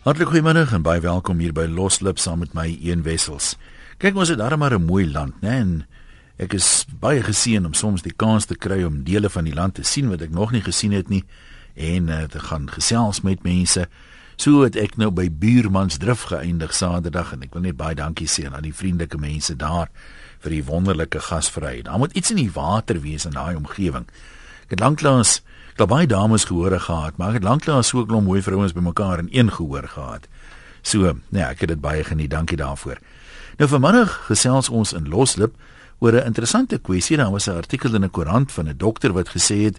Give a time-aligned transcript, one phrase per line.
[0.00, 3.50] Hartlik goeiemôre en baie welkom hier by Loslip saam met my Een Wessels.
[4.00, 5.60] Kyk ons het daar maar 'n mooi land, né?
[5.60, 5.86] En
[6.38, 9.74] ek is baie geseën om soms die kans te kry om dele van die land
[9.74, 11.24] te sien wat ek nog nie gesien het nie
[11.74, 13.88] en uh, te gaan gesels met mense.
[14.36, 18.48] So het ek nou by Buurmansdrif geëindig Saterdag en ek wil net baie dankie sê
[18.50, 19.90] aan die vriendelike mense daar
[20.38, 21.84] vir die wonderlike gasvryheid.
[21.84, 24.06] Daar moet iets in die water wees in daai omgewing.
[24.64, 25.42] Ek het lanklaas
[25.80, 29.18] Daar baie dames gehoor gehad, maar ek het lanklaas so 'n klomp mooi vrouens bymekaar
[29.18, 30.28] in een gehoor gehad.
[30.82, 32.30] So, nee, ek het dit baie geniet.
[32.30, 32.98] Dankie daarvoor.
[33.56, 35.54] Nou vanmiddag gesels ons in Loslip
[35.98, 37.16] oor 'n interessante kwessie.
[37.16, 39.78] Daar was 'n artikel in 'n koerant van 'n dokter wat gesê het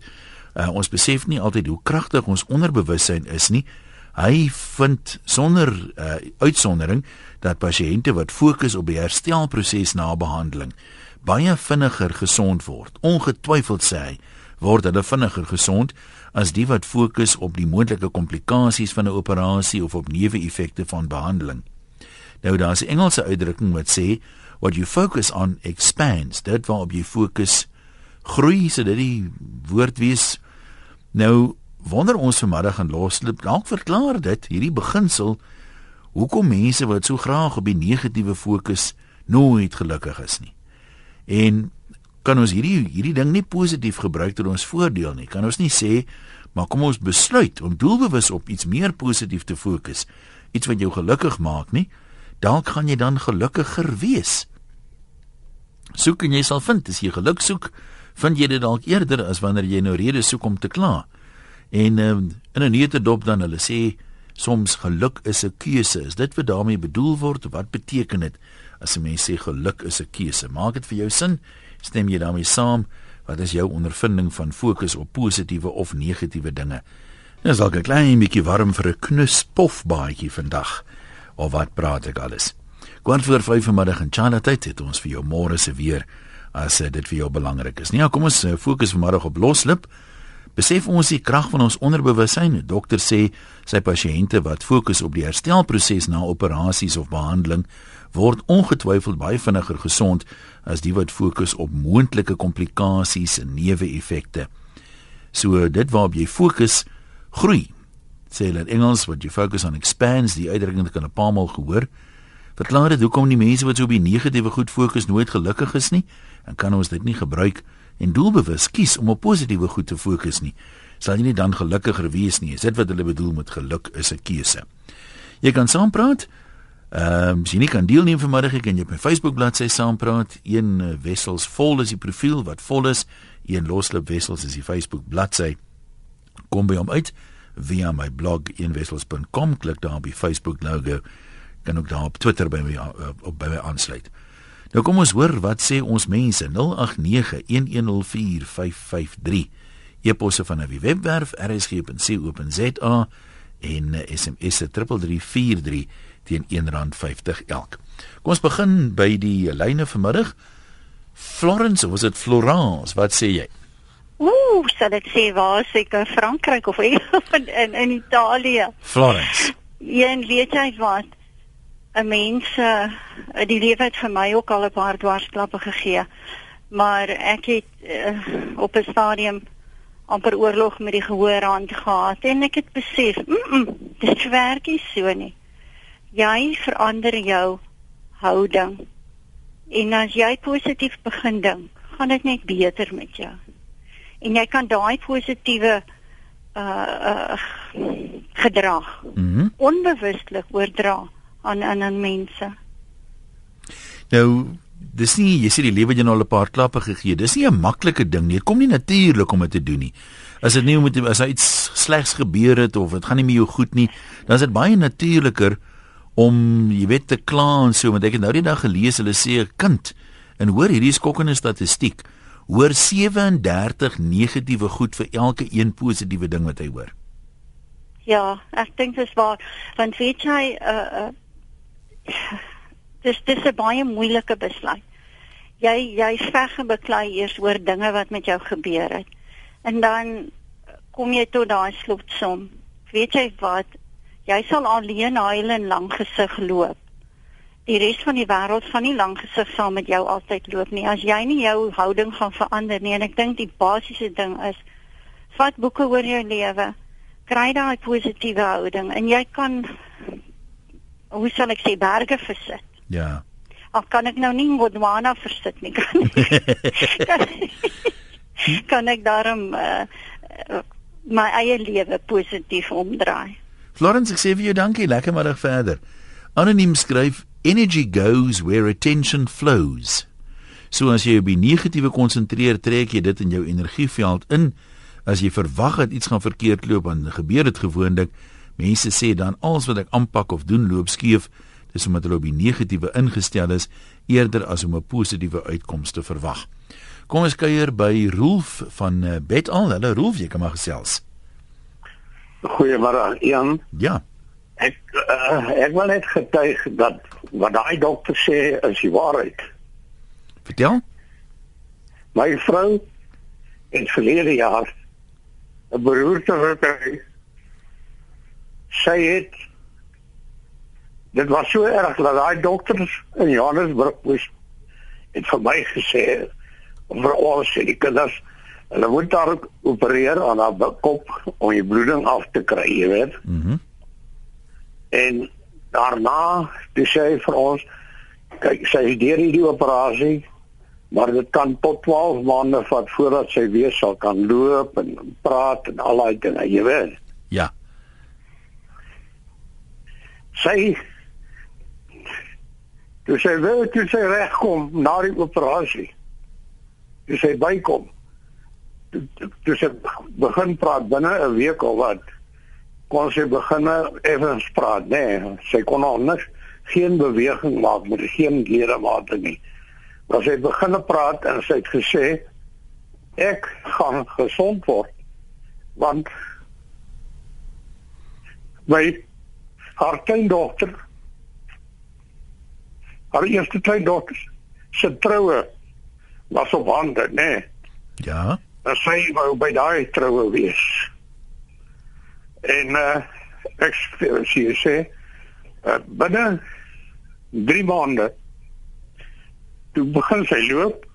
[0.56, 3.66] uh, ons besef nie altyd hoe kragtig ons onderbewussyn is nie.
[4.14, 7.06] Hy vind sonder uh, uitsondering
[7.40, 10.74] dat pasiënte wat fokus op die herstelproses na behandeling
[11.22, 12.98] baie vinniger gesond word.
[13.02, 14.20] Ongetwyfeld sê hy
[14.62, 15.94] word hulle vinniger gesond
[16.38, 21.08] as die wat fokus op die moontlike komplikasies van 'n operasie of op neeweffekte van
[21.08, 21.64] behandeling.
[22.42, 24.22] Nou daar's 'n Engelse uitdrukking wat sê
[24.60, 26.42] what you focus on expands.
[26.42, 27.68] Dit waarop jy fokus
[28.24, 29.32] groei, so dit die
[29.68, 30.40] woord wees.
[31.12, 33.42] Nou wonder ons vanmiddag gaan loslip.
[33.42, 35.40] Dalk verklaar dit hierdie beginsel
[36.12, 38.94] hoekom mense wat so graag op die negatiewe fokus
[39.26, 40.54] nooit gelukkig is nie.
[41.26, 41.72] En
[42.24, 45.28] kan ons hierdie hierdie ding nie positief gebruik tot ons voordeel nie.
[45.28, 46.06] Kan ons nie sê
[46.54, 50.06] maar kom ons besluit om doelbewus op iets meer positief te fokus,
[50.52, 51.88] iets wat jou gelukkig maak nie.
[52.44, 54.46] Dalk gaan jy dan gelukkiger wees.
[55.96, 57.70] Soek en jy sal vind as jy geluk soek,
[58.20, 61.06] vind jy dit dalk eerder as wanneer jy nou redes soek om te kla.
[61.72, 62.24] En um,
[62.56, 63.96] in 'n neutedop dan hulle sê
[64.34, 66.02] soms geluk is 'n keuse.
[66.02, 67.46] Is dit wat daarmee bedoel word?
[67.52, 68.36] Wat beteken dit
[68.80, 70.48] as 'n mens sê geluk is 'n keuse?
[70.50, 71.40] Maak dit vir jou sin?
[71.82, 72.86] Stem jy daarmee saam?
[73.26, 76.82] Wat is jou ondervinding van fokus op positiewe of negatiewe dinge?
[77.42, 80.84] Dis al 'n klein bietjie warm vir 'n knus pofbaadjie vandag.
[81.36, 82.54] Of wat praat ek alles?
[83.02, 86.06] Kwart voor 5 vanmiddag in China tyd het ons vir jou môre se weer
[86.54, 87.92] as eh, dit vir jou belangrik is.
[87.92, 89.88] Nee, kom ons eh, fokus vanmiddag op loslip.
[90.56, 92.52] Besef ons die krag van ons onderbewussyn.
[92.52, 93.32] Die dokter sê
[93.66, 97.66] sy pasiënte wat fokus op die herstelproses na operasies of behandeling
[98.14, 100.26] word ongetwyfeld baie vinniger gesond
[100.64, 104.48] as die wat fokus op moontlike komplikasies en neeweffekte.
[105.32, 106.84] So dit waarop jy fokus,
[107.32, 107.70] groei.
[108.32, 111.34] Sê hulle in Engels what you focus on expands, die uitdrukking het kan 'n paar
[111.34, 111.88] maal gehoor.
[112.56, 115.90] Verklaar dit hoekom die mense wat so op die negatiewe goed fokus nooit gelukkig is
[115.90, 116.06] nie?
[116.46, 117.64] En kan ons dit nie gebruik
[117.98, 120.54] en doelbewus kies om op positiewe goed te fokus nie?
[121.00, 122.54] Sal jy nie dan gelukkiger wees nie?
[122.54, 124.64] Is dit wat hulle bedoel met geluk is 'n keuse?
[125.40, 126.41] Jy kan saam praat 0800
[126.92, 129.70] Ehm um, as jy nie kan deelneem vanmiddag ek kan jy op my Facebook bladsy
[129.72, 130.34] saampraat.
[130.44, 133.06] Een uh, wessels vol is die profiel wat vol is.
[133.48, 135.56] Een loslip wessels is die Facebook bladsy.
[136.52, 137.14] Kom by hom uit
[137.56, 141.00] via my blog eenwessels.com klik daar op die Facebook logo.
[141.64, 142.92] Kan ook daar op Twitter by my uh,
[143.22, 144.12] op by my aansluit.
[144.76, 146.60] Nou kom ons hoor wat sê ons mense 0891104553.
[150.02, 153.08] E-posse van die webwerf rsg.co.za
[153.62, 155.86] en SMS se 3343
[156.24, 157.78] teen R1.50 elk.
[158.22, 160.34] Kom ons begin by die lyne vanmiddag.
[161.14, 162.96] Florence, was dit Florence?
[162.98, 163.48] Wat sê jy?
[164.22, 167.00] Ooh, sal dit sê waar seker Frankryk of in
[167.48, 168.70] in, in Italië.
[168.80, 169.54] Florence.
[169.78, 171.10] Ja, en weet jy wat?
[171.94, 172.88] 'n Mens uh,
[173.48, 176.06] die lewe het vir my ook al 'n paar dwarsklappe gegee.
[176.70, 178.16] Maar ek het uh,
[178.56, 179.42] op 'n stadium
[180.06, 184.66] amper oorlog met die gehoor aan gehad en ek het besef, mm, -mm dit werk
[184.68, 185.36] nie so nie
[186.12, 187.60] jy verander jou
[188.22, 188.88] houding.
[189.72, 193.34] En as jy positief begin dink, gaan dit net beter met jou.
[194.22, 195.82] En jy kan daai positiewe
[196.56, 197.38] uh uh
[198.42, 199.54] gedrag mm -hmm.
[199.58, 201.08] onbewustelik oordra
[201.42, 202.52] aan aan mense.
[204.10, 204.46] Nou,
[204.78, 207.16] dis nie jy sê die lewe jou nou al 'n paar klappe gegee.
[207.16, 208.36] Dis nie 'n maklike ding nie.
[208.36, 209.94] Dit kom nie natuurlik om dit te doen nie.
[210.42, 213.48] As dit nie moet as iets slegs gebeur het of dit gaan nie met jou
[213.48, 213.90] goed nie,
[214.26, 215.58] dan is dit baie natuurliker
[216.16, 219.16] om jy weet te kla en so want ek het nou die dag gelees hulle
[219.16, 219.94] sê 'n kind
[220.40, 222.04] en hoor hierdie skokkende statistiek
[222.48, 226.92] hoor 37 negatiewe goed vir elke een positiewe ding wat hy hoor.
[228.04, 229.40] Ja, ek dink dit is waar
[229.78, 231.12] want weet jy uh uh
[233.06, 234.84] dis dis 'n baie moeilike besluit.
[235.58, 239.08] Jy jy veg en beklei eers oor dinge wat met jou gebeur het.
[239.64, 240.32] En dan
[240.92, 242.50] kom jy tot daai slotsom.
[242.92, 243.66] Weet jy wat?
[244.30, 246.78] Jy sal alleen huil en lank gesig loop.
[247.70, 250.86] Die res van die wêreld gaan nie lank gesig saam met jou altyd loop nie.
[250.90, 254.58] As jy nie jou houding gaan verander nie en ek dink die basiese ding is
[255.38, 256.72] vat boeke oor jou lewe.
[257.32, 259.62] Kry daai positiewe houding en jy kan
[261.12, 262.66] hoe sal ek sê berge versit.
[262.94, 263.24] Ja.
[263.72, 266.10] Al kan ek nou nie Gondwana versit nie kan.
[267.10, 267.28] kan,
[268.68, 269.86] kan ek daarom uh,
[271.08, 273.41] my eie lewe positief omdraai.
[273.74, 275.80] Florence, ek sê vir jou dankie, lekker middag verder.
[276.36, 280.06] Anoniem skryf energy goes where attention flows.
[280.72, 284.52] So as jy op die negatiewe konsentreer, trek jy dit in jou energieveld in.
[285.04, 288.14] As jy verwag dat iets gaan verkeerd loop, dan gebeur dit gewoonlik.
[288.62, 291.28] Mense sê dan alles wat ek aanpak of doen loop skeef.
[291.76, 293.68] Dis omdat hulle op die negatiewe ingestel is
[294.08, 296.48] eerder as om 'n positiewe uitkoms te verwag.
[297.08, 299.72] Kom ons kuier by Rolf van uh, Betal.
[299.72, 301.02] Hallo Rolf, jy kan maar gesels.
[302.42, 303.62] Goeiemôre, Jan.
[303.78, 304.02] Ja.
[304.62, 307.02] Ek uh, ek wil net getuig dat
[307.32, 308.40] wat daai dokter sê
[308.70, 309.42] is die waarheid.
[310.50, 310.82] Vertel.
[312.18, 312.82] My vrou
[313.72, 314.68] het verlede jaar
[315.72, 317.02] 'n beroerte gekry.
[318.70, 319.34] Sy het
[321.12, 324.30] dit was so erg dat daai dokters in Johannesburg moes
[325.12, 326.06] het vir my gesê
[326.90, 328.22] vir al sy kinders
[328.72, 329.36] hulle moet daar
[329.68, 333.20] opereer aan haar kop om die bloeding af te kry, jy weet.
[333.24, 333.58] Mhm.
[333.58, 333.60] Mm
[334.92, 335.30] en
[335.72, 337.64] daarna dis hy vir ons
[338.44, 340.18] kyk sy het deur hierdie operasie
[340.92, 344.92] maar dit kan tot 12 maande vat voordat sy weer sal kan loop en
[345.24, 346.98] praat en al daai dinge jy weet
[347.32, 347.48] ja
[350.44, 350.58] sy
[353.08, 355.88] dis sy wil toe sy regkom na die operasie
[357.08, 357.88] dis hy bykom
[358.92, 359.70] dis hy
[360.20, 362.04] begin praat binne 'n week of wat
[362.92, 363.68] kon sy begin
[364.04, 366.28] effens praat, nee, sy kon niks
[366.74, 369.40] geen beweging maak met geen ledemate nie.
[370.08, 372.06] Maar sy het begin praat en sy het gesê
[373.16, 373.48] ek
[373.78, 374.92] gaan gesond word
[375.80, 376.08] want
[378.68, 378.84] my
[379.80, 380.72] haar kleindogter
[383.12, 384.20] haar eerste kleindogter
[384.72, 385.42] se troue
[386.32, 387.44] was op hande, nee.
[387.96, 388.40] Ja.
[388.70, 390.64] En sy wou by daai troue wees.
[392.42, 393.02] En uh
[393.62, 394.76] ek sê sê
[395.66, 396.26] uh, binne
[397.50, 398.08] 3 maande
[399.74, 400.86] toe begin sy loop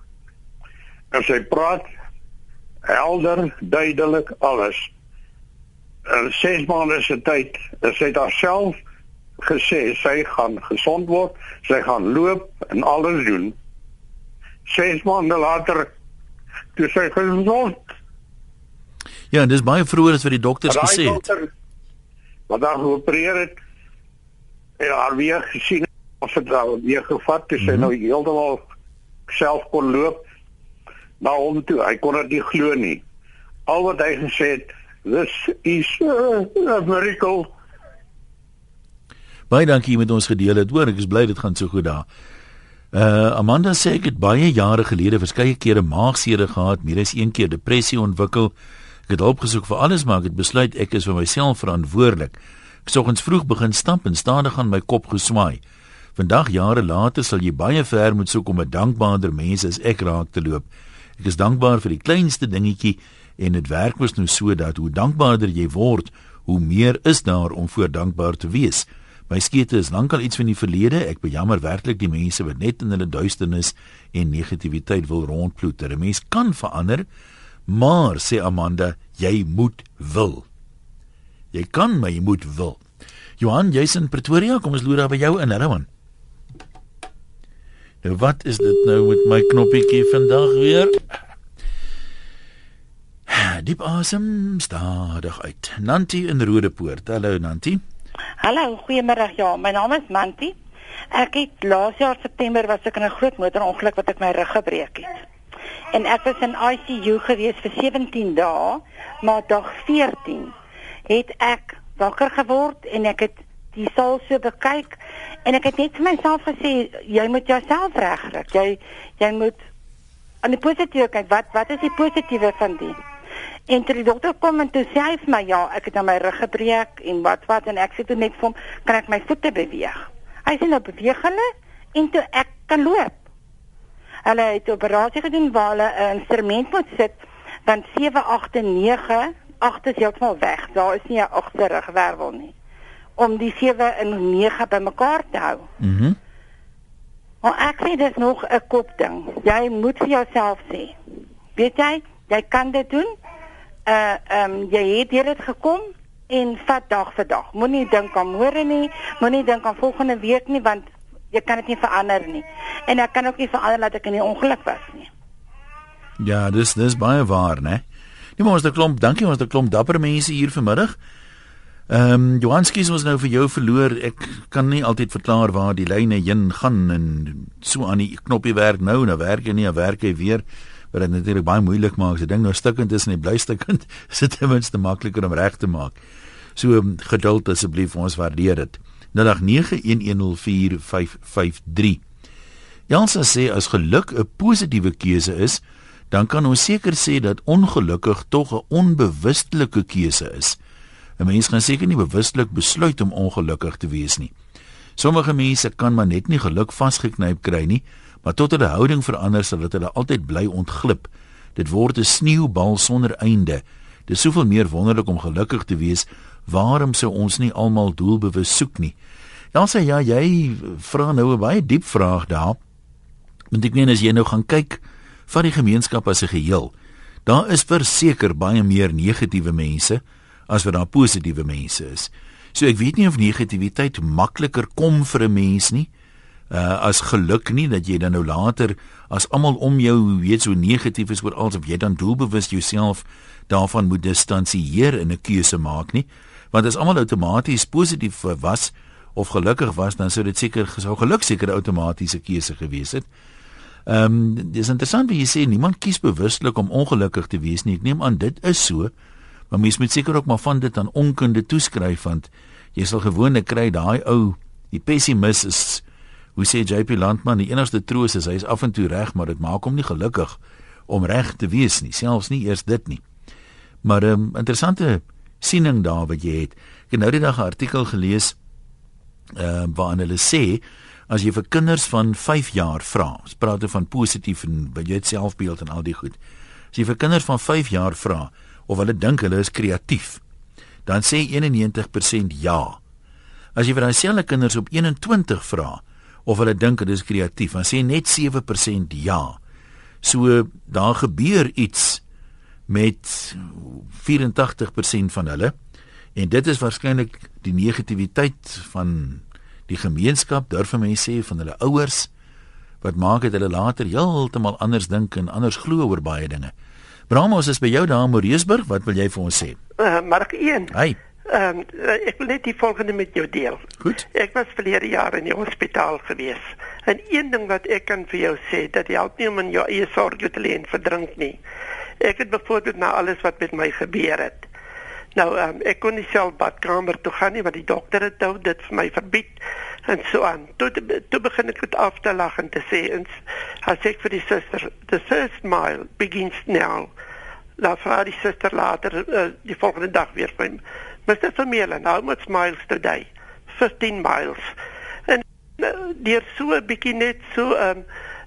[1.15, 1.85] en sy praat
[2.87, 4.77] helder, duidelik alles.
[6.03, 8.77] En 6 maande se tyd, sy het haarself
[9.47, 11.35] gesê sy gaan gesond word,
[11.67, 13.51] sy gaan loop en alles doen.
[14.77, 15.85] 6 maande later
[16.75, 17.77] toe sy gesond
[19.29, 21.13] Ja, dis baie vroeër as wat die dokters gesê het.
[21.13, 21.53] Dokter,
[22.47, 23.59] wat daar geopereer het,
[24.77, 25.85] en haar weer gesien
[26.19, 27.79] of dit nou weer gevat het, sy mm -hmm.
[27.79, 28.61] nou heeltemal
[29.27, 30.25] self kon loop
[31.17, 31.83] na hom toe.
[31.83, 33.03] Hy kon dit nie glo nie.
[33.63, 34.71] Al wat hy gesê het,
[35.03, 37.47] this is a miracle.
[39.47, 40.69] Baie dankie met ons gedeel het.
[40.69, 42.05] Hoor, ek is bly dit gaan so goed daar.
[42.91, 47.33] Uh Amanda sê ek het baie jare gelede verskeie kere maagseer gehad, meer as een
[47.35, 48.53] keer depressie ontwikkel.
[49.03, 52.39] Ek het hulp gesoek vir alles, maar ek het besluit ek is vir myself verantwoordelik.
[52.87, 55.59] Ek soggens vroeg begin stap en stadig aan my kop geswaai.
[56.15, 60.01] Vandag jare later sal jy baie ver moet soek om 'n dankbaarder mens as ek
[60.01, 60.63] raak te loop.
[61.19, 62.97] Ek is dankbaar vir die kleinste dingetjie
[63.37, 66.09] en dit werk mos nou so dat hoe dankbaarder jy word,
[66.45, 68.85] hoe meer is daar om voor dankbaar te wees.
[69.29, 71.03] My skete is lankal iets van die verlede.
[71.07, 73.73] Ek bejammer werklik die mense wat net in hulle duisternis
[74.13, 75.91] en negativiteit wil rondploeter.
[75.91, 77.05] 'n Mens kan verander,
[77.67, 80.45] Maar sê Amanda, jy moet wil.
[81.51, 82.77] Jy kan, maar jy moet wil.
[83.43, 85.83] Johan, jy's in Pretoria, kom ons loer daar by jou in Herman.
[88.05, 90.93] Nou wat is dit nou met my knoppietjie vandag weer?
[93.67, 95.73] Diep asem stadig uit.
[95.83, 97.09] Nanti in Rodepoort.
[97.11, 97.75] Hallo Nanti.
[98.43, 99.31] Hallo, goeiemôre.
[99.37, 100.55] Ja, my naam is Nanti.
[101.09, 104.51] Ek het laas jaar September was ek in 'n groot motorongeluk wat ek my rug
[104.51, 105.27] gebreek het
[105.91, 108.79] en ek was in ICU gewees vir 17 dae,
[109.21, 110.53] maar dag 14
[111.07, 113.43] het ek wakker geword en ek het
[113.77, 114.97] die saal so bekyk
[115.47, 116.73] en ek het net vir myself gesê
[117.05, 118.43] jy moet jouself regkry.
[118.53, 118.67] Jy
[119.21, 119.67] jy moet
[120.41, 121.29] aan die positiewe kyk.
[121.31, 123.16] Wat wat is die positiewe van dit?
[123.67, 126.07] En toe die dokter kom en toe sê hy vir my ja, ek het aan
[126.07, 128.55] my rug gebreek en wat wat en ek sê toe net vir hom,
[128.87, 129.97] kan ek my voete beweeg?
[130.47, 131.47] Hy sê nou beweeg hulle
[131.99, 133.17] en toe ek kan loop.
[134.27, 137.15] Hulle het 'n operasie gedoen waar hulle 'n instrument moet sit
[137.65, 140.69] want 7 8 en 9 8 is heeltemal weg.
[140.73, 142.53] Daar is nie 'n agterrug wervel nie
[143.17, 145.59] om die 7 en 9 bymekaar te hou.
[145.77, 146.03] Mhm.
[146.03, 146.15] Mm
[147.41, 149.25] maar ek sê dis nog 'n kop ding.
[149.43, 150.95] Jy moet vir jouself sê.
[151.55, 153.07] Weet jy, jy kan dit doen.
[153.87, 155.81] Uh ehm um, jy het hier dit gekom.
[156.27, 157.51] en vat dag vir dag.
[157.55, 158.89] Moenie dink aan môre nie,
[159.21, 160.87] moenie dink aan volgende week nie want
[161.31, 162.43] jy kan dit nie verander nie.
[162.87, 165.09] En ek kan ook nie verander dat ek in 'n ongeluk was nie.
[166.25, 167.83] Ja, dis dis baie waar, né?
[168.35, 170.97] Nee, maar ons het 'n klomp, dankie, ons het 'n klomp dapper mense hier vanmiddag.
[171.87, 173.91] Ehm um, Johanski is ons nou vir jou verloor.
[174.03, 178.53] Ek kan nie altyd verklaar waar die lyne heen gaan en so aan die knoppie
[178.53, 180.43] werk nou, nou werk hy nie, nou werk hy weer.
[180.91, 183.37] Wat dit natuurlik baie moeilik maak as 'n ding nou stukkend is en hy bly
[183.37, 185.93] stukkend, is dit ten minste makliker om reg te maak.
[186.53, 188.79] So um, geduld asseblief, ons waardeer dit.
[189.15, 191.99] 0891104553.
[192.87, 195.61] Jansa sê as geluk 'n positiewe keuse is,
[196.09, 200.57] dan kan ons seker sê dat ongelukkig tog 'n onbewustelike keuse is.
[201.19, 204.31] 'n Mens gaan seker nie bewustelik besluit om ongelukkig te wees nie.
[204.95, 207.83] Sommige mense kan maar net nie geluk vasgeknyp kry nie,
[208.27, 211.05] maar tot hulle houding verander sodat hulle altyd bly ontglip.
[211.55, 213.63] Dit word 'n sneeubal sonder einde.
[214.05, 216.05] Dit is soveel meer wonderlik om gelukkig te wees.
[216.45, 218.95] Waarom sou ons nie almal doelbewus soek nie?
[219.51, 222.55] Dan sê ja, jy vra nou 'n baie diep vraag daar.
[223.49, 224.81] Want ek meen as jy nou gaan kyk
[225.25, 226.73] van die gemeenskap as 'n geheel,
[227.23, 230.01] daar is verseker baie meer negatiewe mense
[230.47, 232.09] as wat daar positiewe mense is.
[232.51, 235.97] So ek weet nie of negativiteit makliker kom vir 'n mens nie uh
[236.49, 238.75] as geluk nie dat jy dan nou later
[239.09, 243.03] as almal om jou weet so negatief is oor alles of jy dan doelbewus jouself
[243.47, 246.05] daarvan moet distansieer en 'n keuse maak nie
[246.51, 248.71] want as almal outomaties positief was
[249.17, 253.05] of gelukkig was dan sou dit seker sou geluk seker 'n outomatiese keuse gewees het.
[253.85, 257.75] Ehm um, dis interessant wie jy sê niemand kies bewuslik om ongelukkig te wees nie.
[257.75, 258.89] Ek neem aan dit is so.
[259.49, 262.29] Maar mens moet seker ook maar van dit aan onkunde toeskryf want
[262.73, 264.35] jy sal gewoonlik kry daai ou
[264.69, 265.81] die pessimis is
[266.37, 269.25] hoe sê JP Landman die enigste troos is hy is af en toe reg maar
[269.31, 270.35] dit maak hom nie gelukkig
[270.85, 273.01] om reg te wees nie selfs nie eers dit nie.
[273.81, 275.01] Maar 'n um, ehm, interessante
[275.39, 276.53] siening daar wat jy het.
[276.85, 278.35] Ek het nou die dag 'n artikel gelees
[279.35, 280.61] uh waarin hulle sê
[281.09, 284.81] as jy vir kinders van 5 jaar vra, ons praat oor van positief en by
[284.81, 286.17] jou selfbeeld en al die goed.
[286.69, 288.31] As jy vir kinders van 5 jaar vra
[288.67, 290.19] of hulle dink hulle is kreatief,
[290.85, 292.79] dan sê 91% ja.
[293.55, 295.81] As jy vir daai selfde kinders op 21 vra
[296.27, 299.21] of hulle dink hulle is kreatief, dan sê net 7% ja.
[300.03, 302.01] So daar gebeur iets
[302.67, 303.35] met
[304.03, 305.53] 84% van hulle
[306.17, 309.21] en dit is waarskynlik die negativiteit van
[309.71, 312.07] die gemeenskap durf mense sê van hulle ouers
[312.83, 316.51] wat maak dit hulle later heeltemal anders dink en anders glo oor baie dinge.
[317.07, 319.53] Bramos is by jou daar in Moreesburg, wat wil jy vir ons sê?
[319.79, 320.73] Uh, Mark 1.
[320.75, 320.97] Hey.
[321.27, 321.63] Ehm um,
[322.07, 323.59] ek wil net die volgende met jou deel.
[323.83, 324.07] Goed.
[324.15, 326.43] Ek was verlede jaar in die hospitaal gewees.
[326.87, 329.65] En een ding wat ek kan vir jou sê, dat help nie om in jou
[329.67, 331.33] eie sorge te lê en verdrink nie.
[331.99, 334.47] Ek het byvoorbeeld na alles wat met my gebeur het.
[335.19, 338.37] Nou, um, ek kon nie self badkamer toe gaan nie want die dokter het nou
[338.47, 339.43] dit vir my verbied
[339.91, 340.47] en so aan.
[340.61, 340.71] Toe
[341.09, 343.19] toe begin ek met af te lag en te sê ens
[343.67, 346.87] as ek vir die suster, the first mile begins now.
[347.57, 350.61] La vra die suster later uh, die volgende dag weer vir my.
[351.07, 351.31] Mr.
[351.31, 353.07] Vermeulen, how much miles today?
[353.59, 354.43] 15 miles.
[355.05, 355.23] En
[355.63, 355.69] uh,
[356.03, 357.85] deur so 'n bietjie net so um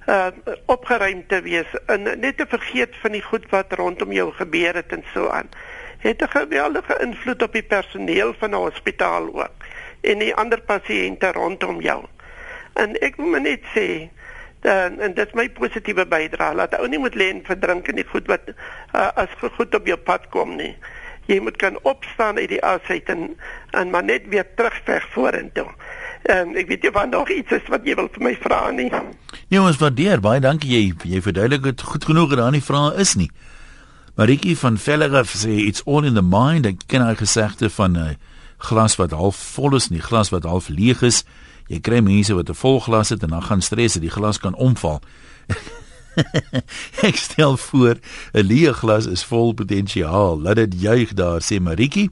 [0.08, 0.30] uh
[0.66, 4.92] opgeruim te wees en net te vergeet van die goed wat rondom jou gebeur het
[4.96, 5.50] en so aan.
[5.98, 9.68] Het 'n geweldige invloed op die personeel van die hospitaal ook
[10.00, 12.04] en die ander pasiënte rondom jou.
[12.72, 14.08] En ek moet net sê
[14.60, 18.00] dan en dit is my positiewe bydrae dat ou nie moet lê en verdrink in
[18.00, 18.48] die goed wat
[18.94, 20.76] uh, as goed op jou pad kom nie.
[21.30, 23.36] Jy moet kan opstaan uit die asheid en
[23.78, 25.68] en maar net weer terugveg vorentoe.
[26.26, 28.90] Ehm ek weet jy van nog iets is wat jy wil vir my vra nie.
[29.48, 30.82] Nee, ons waardeer baie dankie jy
[31.14, 33.30] jy verduidelik dit goed genoeg dat daar nie vrae is nie.
[34.18, 36.66] Maritjie van Vellerif sê it's all in the mind.
[36.66, 38.16] Ek ken haar gesegde van 'n uh,
[38.58, 41.24] glas wat half vol is, nie glas wat half leeg is.
[41.68, 44.38] Jy kry mense wat 'n vol glas het en dan gaan stres dat die glas
[44.38, 45.00] kan omval.
[47.08, 47.96] Ek stel voor
[48.32, 50.40] 'n leeg glas is vol potensiaal.
[50.40, 52.10] Laat dit juig daar sê Maritjie.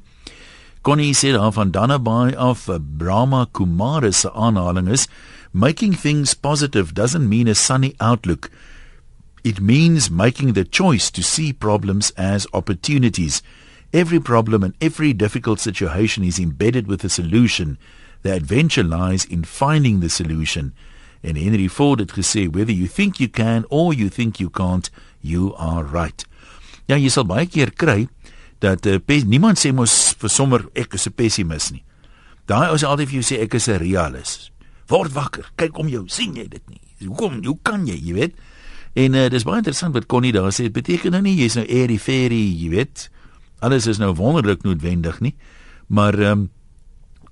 [0.83, 5.09] Connie sê dan van Danabai af uh, Brahma Kumar se aanhaling is
[5.53, 8.51] making things positive doesn't mean a sunny outlook.
[9.45, 13.43] It means making the choice to see problems as opportunities.
[13.93, 17.79] Every problem and every difficult situation is embedded with a solution.
[18.23, 20.73] The adventure lies in finding the solution.
[21.21, 24.91] En Henry Ford het gesê whether you think you can or you think you can't,
[25.21, 26.25] you are right.
[26.87, 28.09] Ja, jy sal baie keer kry
[28.63, 31.85] dat uh, niemand sê mos vir sommer ek is 'n pessimis nie.
[32.47, 34.51] Daai ou sê altyd vir jou sê ek is 'n realist.
[34.89, 36.81] Word wakker, kyk om jou, sien jy dit nie?
[37.07, 37.45] Hoekom?
[37.45, 38.35] Hoe kan jy, jy weet?
[38.95, 40.63] En uh, dis baie interessant wat Connie daar sê.
[40.63, 43.11] Dit beteken nou nie jy's nou airy fairy, jy weet.
[43.61, 45.35] Alles is nou wonderlik noodwendig nie.
[45.89, 46.51] Maar ehm um,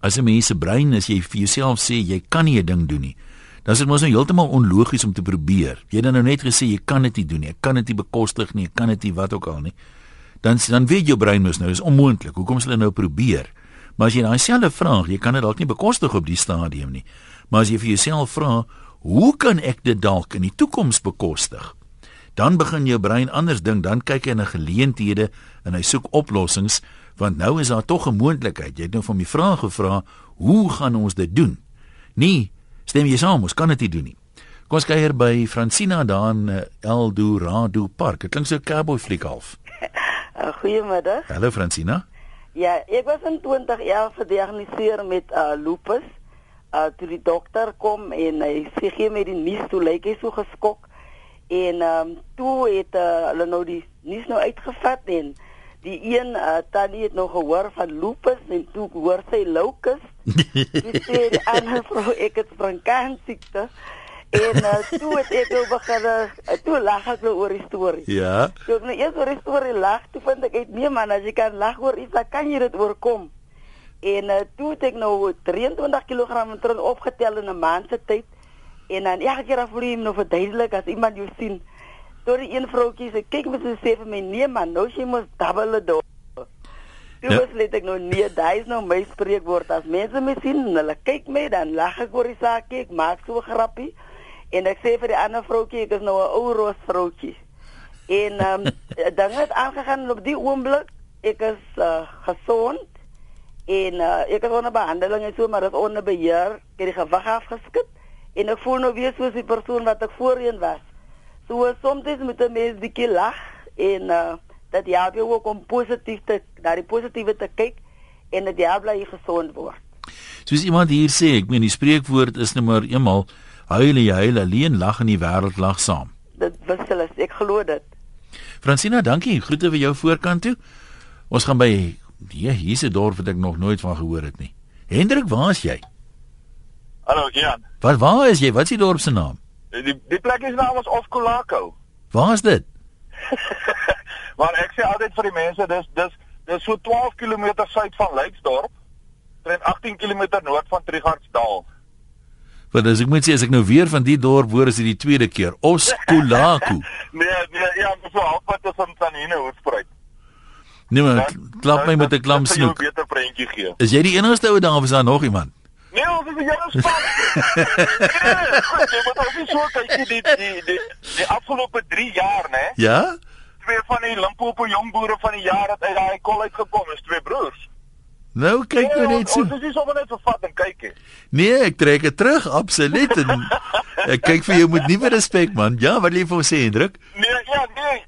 [0.01, 2.87] as 'n mens se brein as jy vir jouself sê jy kan nie 'n ding
[2.87, 3.17] doen nie,
[3.67, 5.81] dan is dit mos nou heeltemal onlogies om te probeer.
[5.91, 7.51] Jy het nou net gesê jy kan dit nie doen nie.
[7.51, 8.69] Ek kan dit nie bekostig nie.
[8.71, 9.73] Ek kan dit nie wat ook al nie.
[10.47, 12.37] Dan dan weet jou brein mos nou is onmoontlik.
[12.39, 13.51] Hoekom sal jy nou probeer?
[13.97, 16.93] Maar as jy daai selfe vraag, jy kan dit dalk nie bekostig op die stadium
[16.95, 17.03] nie.
[17.51, 18.63] Maar as jy vir jouself vra,
[19.03, 21.75] hoe kan ek dit dalk in die toekoms bekostig?
[22.39, 25.31] Dan begin jou brein anders dink, dan kyk hy na geleenthede
[25.65, 26.83] en hy soek oplossings
[27.17, 28.77] want nou is daar tog 'n moontlikheid.
[28.77, 30.05] Jy het nou van my vraag gevra,
[30.37, 31.59] hoe gaan ons dit doen?
[32.15, 32.53] Nee,
[32.87, 34.17] stem jy saam, ons kan dit nie doen nie.
[34.67, 38.25] Kom ons kyk hier by Francina daar in eh, Eldorado Park.
[38.25, 39.57] Dit klink so 'n cowboy fliek half.
[40.35, 41.27] Uh, goeiemiddag.
[41.29, 42.07] Hallo Francina.
[42.53, 46.03] Ja, ek was in 2011 gediagnoseer met uh, lupus.
[46.75, 50.17] Uh toe die dokter kom en hy sê gee my die nuus toe lyk hy
[50.21, 50.89] so geskok.
[51.47, 55.35] En ehm um, toe het uh, hulle nou die nuus nou uitgevat en
[55.87, 60.03] die een uh, tannie het nog gehoor van lupus en toe hoor sy locus.
[60.25, 63.69] Dis die ander vrou ek het bronkansiekte.
[64.35, 68.03] En uh, toe het ek nou begin uh, toe lag ek nou oor die storie.
[68.11, 68.49] Ja.
[68.65, 71.23] Toe ek nou eers oor die storie lag, toe vind ek uit nee man, as
[71.27, 73.31] jy kan lag oor iets, dan kan jy dit oorkom.
[74.03, 78.27] En uh, toe het ek nou 23 kg terug opgetel in 'n maand se tyd.
[78.91, 81.63] En dan elke keer af vir hom nou verduidelik as iemand jou sien
[82.27, 85.05] Toe die een vroutjie sê kyk met sy sê vir my nee man, nou sy
[85.07, 86.01] moet double do.
[86.35, 87.37] Toe ja.
[87.39, 91.29] besluit ek nou nee, daai is nou my spreekwoord as mense my sien, hulle kyk
[91.31, 93.93] my dan lag ek oor die saak, ek maak so 'n grappie
[94.51, 97.37] en ek sê vir die ander vroutjie ek is nou 'n ou roos vroutjie.
[98.11, 98.75] En ehm um,
[99.21, 100.91] dan het aangegaan op die oomblik
[101.23, 102.91] ek is uh, gesond
[103.71, 106.99] en uh, ek het onder behandeling en so maar dit onder beheer, ek het die
[106.99, 107.89] gewig afgeskit
[108.35, 110.83] en ek voel nou weer soos die persoon wat ek voorheen was.
[111.49, 113.37] So soms moet 'n mens bietjie lag
[113.77, 114.35] en uh,
[114.71, 117.77] dat jy ook ook om positief te na die positiewe te kyk
[118.31, 119.79] en dat jy bly gesond word.
[120.45, 123.27] Soos iemand hier sê, ek meen die spreekwoord is net maar eenmal
[123.69, 126.11] huil jy huil alleen lag in die wêreld lag saam.
[126.39, 127.83] Dit wissel is, ek glo dit.
[128.61, 129.41] Francina, dankie.
[129.41, 130.57] Groete vir jou voorkant toe.
[131.29, 131.71] Ons gaan by
[132.31, 134.55] hier hier's 'n dorp wat ek nog nooit van gehoor het nie.
[134.87, 135.81] Hendrik, waar is jy?
[137.07, 137.65] Hallo, Jan.
[137.81, 138.53] Wat waar is jy?
[138.53, 139.39] Wat is die dorp se naam?
[139.85, 141.75] Die die plek is naam is Ofkolako.
[142.11, 142.65] Waar is dit?
[144.39, 146.13] maar ek sê altyd vir die mense, dis dis
[146.47, 148.71] dis so 12 km suid van Leydsdorp
[149.47, 151.65] en 18 km noord van Trigardsdal.
[152.75, 154.91] Want as ek moet sê as ek nou weer van die dorp hoor is dit
[154.91, 156.81] die tweede keer, Ofkolako.
[157.21, 159.87] nee, nee, ja, so halfpad tussen Sanine Hoërspruit.
[160.89, 162.79] Nee maar, klap my met 'n klam snoek.
[163.83, 165.51] Is jy die enigste ou daar of is daar nog iemand?
[166.35, 167.03] Nee, ons is hele span.
[168.91, 170.81] Jy moet ook nie so kyk nie die die die
[171.21, 172.65] die afgelope 3 jaar, né?
[172.75, 172.99] Ja?
[173.67, 177.03] Twee van die Limpopo jong boere van die jaar het uit daai kol uitgekom, is
[177.07, 177.69] twee broers.
[178.37, 179.47] Nou kyk jy nee, net so.
[179.47, 180.93] Ons is sommer net vervat en kyk nie.
[181.41, 183.15] Nee, ek trek dit terug, absoluut.
[183.23, 183.47] En
[184.13, 185.79] ek kyk vir jou met nuwe respek, man.
[185.81, 186.99] Ja, wat lief vir sê, Hendrik?
[187.17, 188.03] Nee, ja, nee.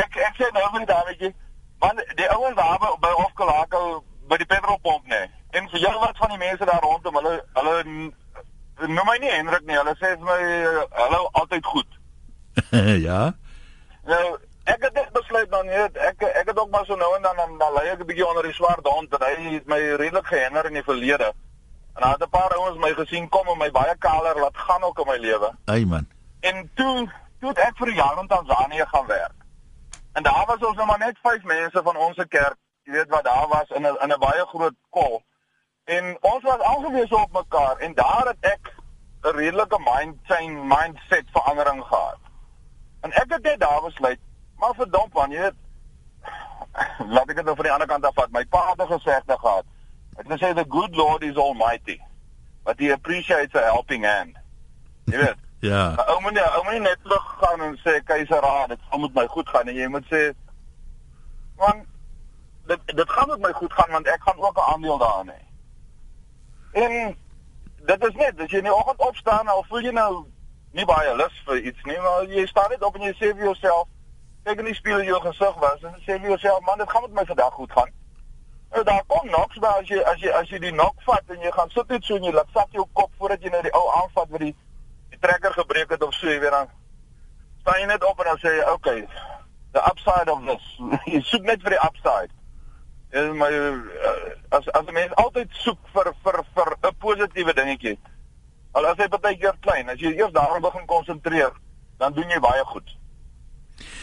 [0.00, 1.32] Ek ek sê nou vir dametjie,
[1.82, 3.84] man, die ouens daar by Ofkalako
[4.30, 5.28] by die petrolpomp, nee.
[5.50, 7.76] En vir jou wat van die mense daar rondom, hulle hulle
[8.88, 9.76] noem my nie Hendrik nie.
[9.76, 10.38] Hulle sê vir my
[11.02, 11.98] hulle altyd goed.
[13.08, 13.22] ja.
[14.06, 14.24] Nou,
[14.64, 17.36] ek het dit besluit dan net ek ek het ook maar so nou en dan
[17.36, 20.26] dan, dan lê ek 'n bietjie onder die swart hond en hy het my redelik
[20.26, 21.32] gehinder in die verlede.
[21.94, 24.82] En daar het 'n paar ouens my gesien kom en my baie kaler laat gaan
[24.82, 25.54] ook in my lewe.
[25.64, 26.06] Ai man.
[26.40, 27.10] En toe
[27.40, 29.38] toe ek vir 'n jaar in Tansanië gaan werk.
[30.12, 33.24] En daar was ons nou maar net 5 mense van ons kerk, jy weet wat
[33.24, 35.22] daar was in 'n in 'n baie groot kol.
[35.90, 38.74] En ons was algewees op mekaar en daar het ek
[39.22, 42.18] 'n redelike mind change mindset verandering gehad.
[43.00, 44.18] En ek het net daar besluit,
[44.56, 45.58] maar verdomp man, jy weet
[47.14, 48.30] laat ek dit nou van die ander kant af vat.
[48.30, 49.64] My pa het gesegde gehad.
[50.14, 52.00] Hy het gesê the good lord is almighty,
[52.64, 54.36] but he appreciates a helping hand.
[55.04, 55.42] Jy weet.
[55.70, 55.94] ja.
[56.06, 59.48] Ou nie ou nie net terug gaan en sê keiserraad, dit sal met my goed
[59.48, 60.24] gaan en jy moet sê
[61.56, 61.86] man
[62.66, 65.49] dit dit gaan met my goed gaan want ek gaan ook 'n aandeel daarin hê.
[66.72, 67.16] En
[67.86, 70.10] dit is net as jy in die oggend opstaan al voel jy nou
[70.76, 73.48] nie baie lus vir iets nie, maar jy staan net op en jy sê vir
[73.48, 73.88] jouself,
[74.46, 77.16] kyk in die spieël jou gesig was en sê vir jouself, man, dit gaan met
[77.18, 77.90] my vandag goed gaan.
[78.70, 81.42] En daar kom noks maar as jy as jy as jy die nok vat en
[81.42, 83.74] jy gaan sit net so en jy laat sak jou kop voordat jy nou die
[83.74, 84.54] ou aanvat wat die
[85.10, 86.70] die trekker gebreek het of so, jy weet dan
[87.64, 89.00] staan jy net op en dan sê jy, okay,
[89.74, 90.70] the upside of this.
[91.14, 92.30] jy soek net vir die upside.
[93.10, 93.74] En my uh,
[94.48, 97.98] as as mense altyd soek vir vir vir 'n positiewe dingetjie.
[98.72, 101.52] Al as hy baie keer klein, as jy eers daarop begin konsentreer,
[101.98, 102.96] dan doen jy baie goed.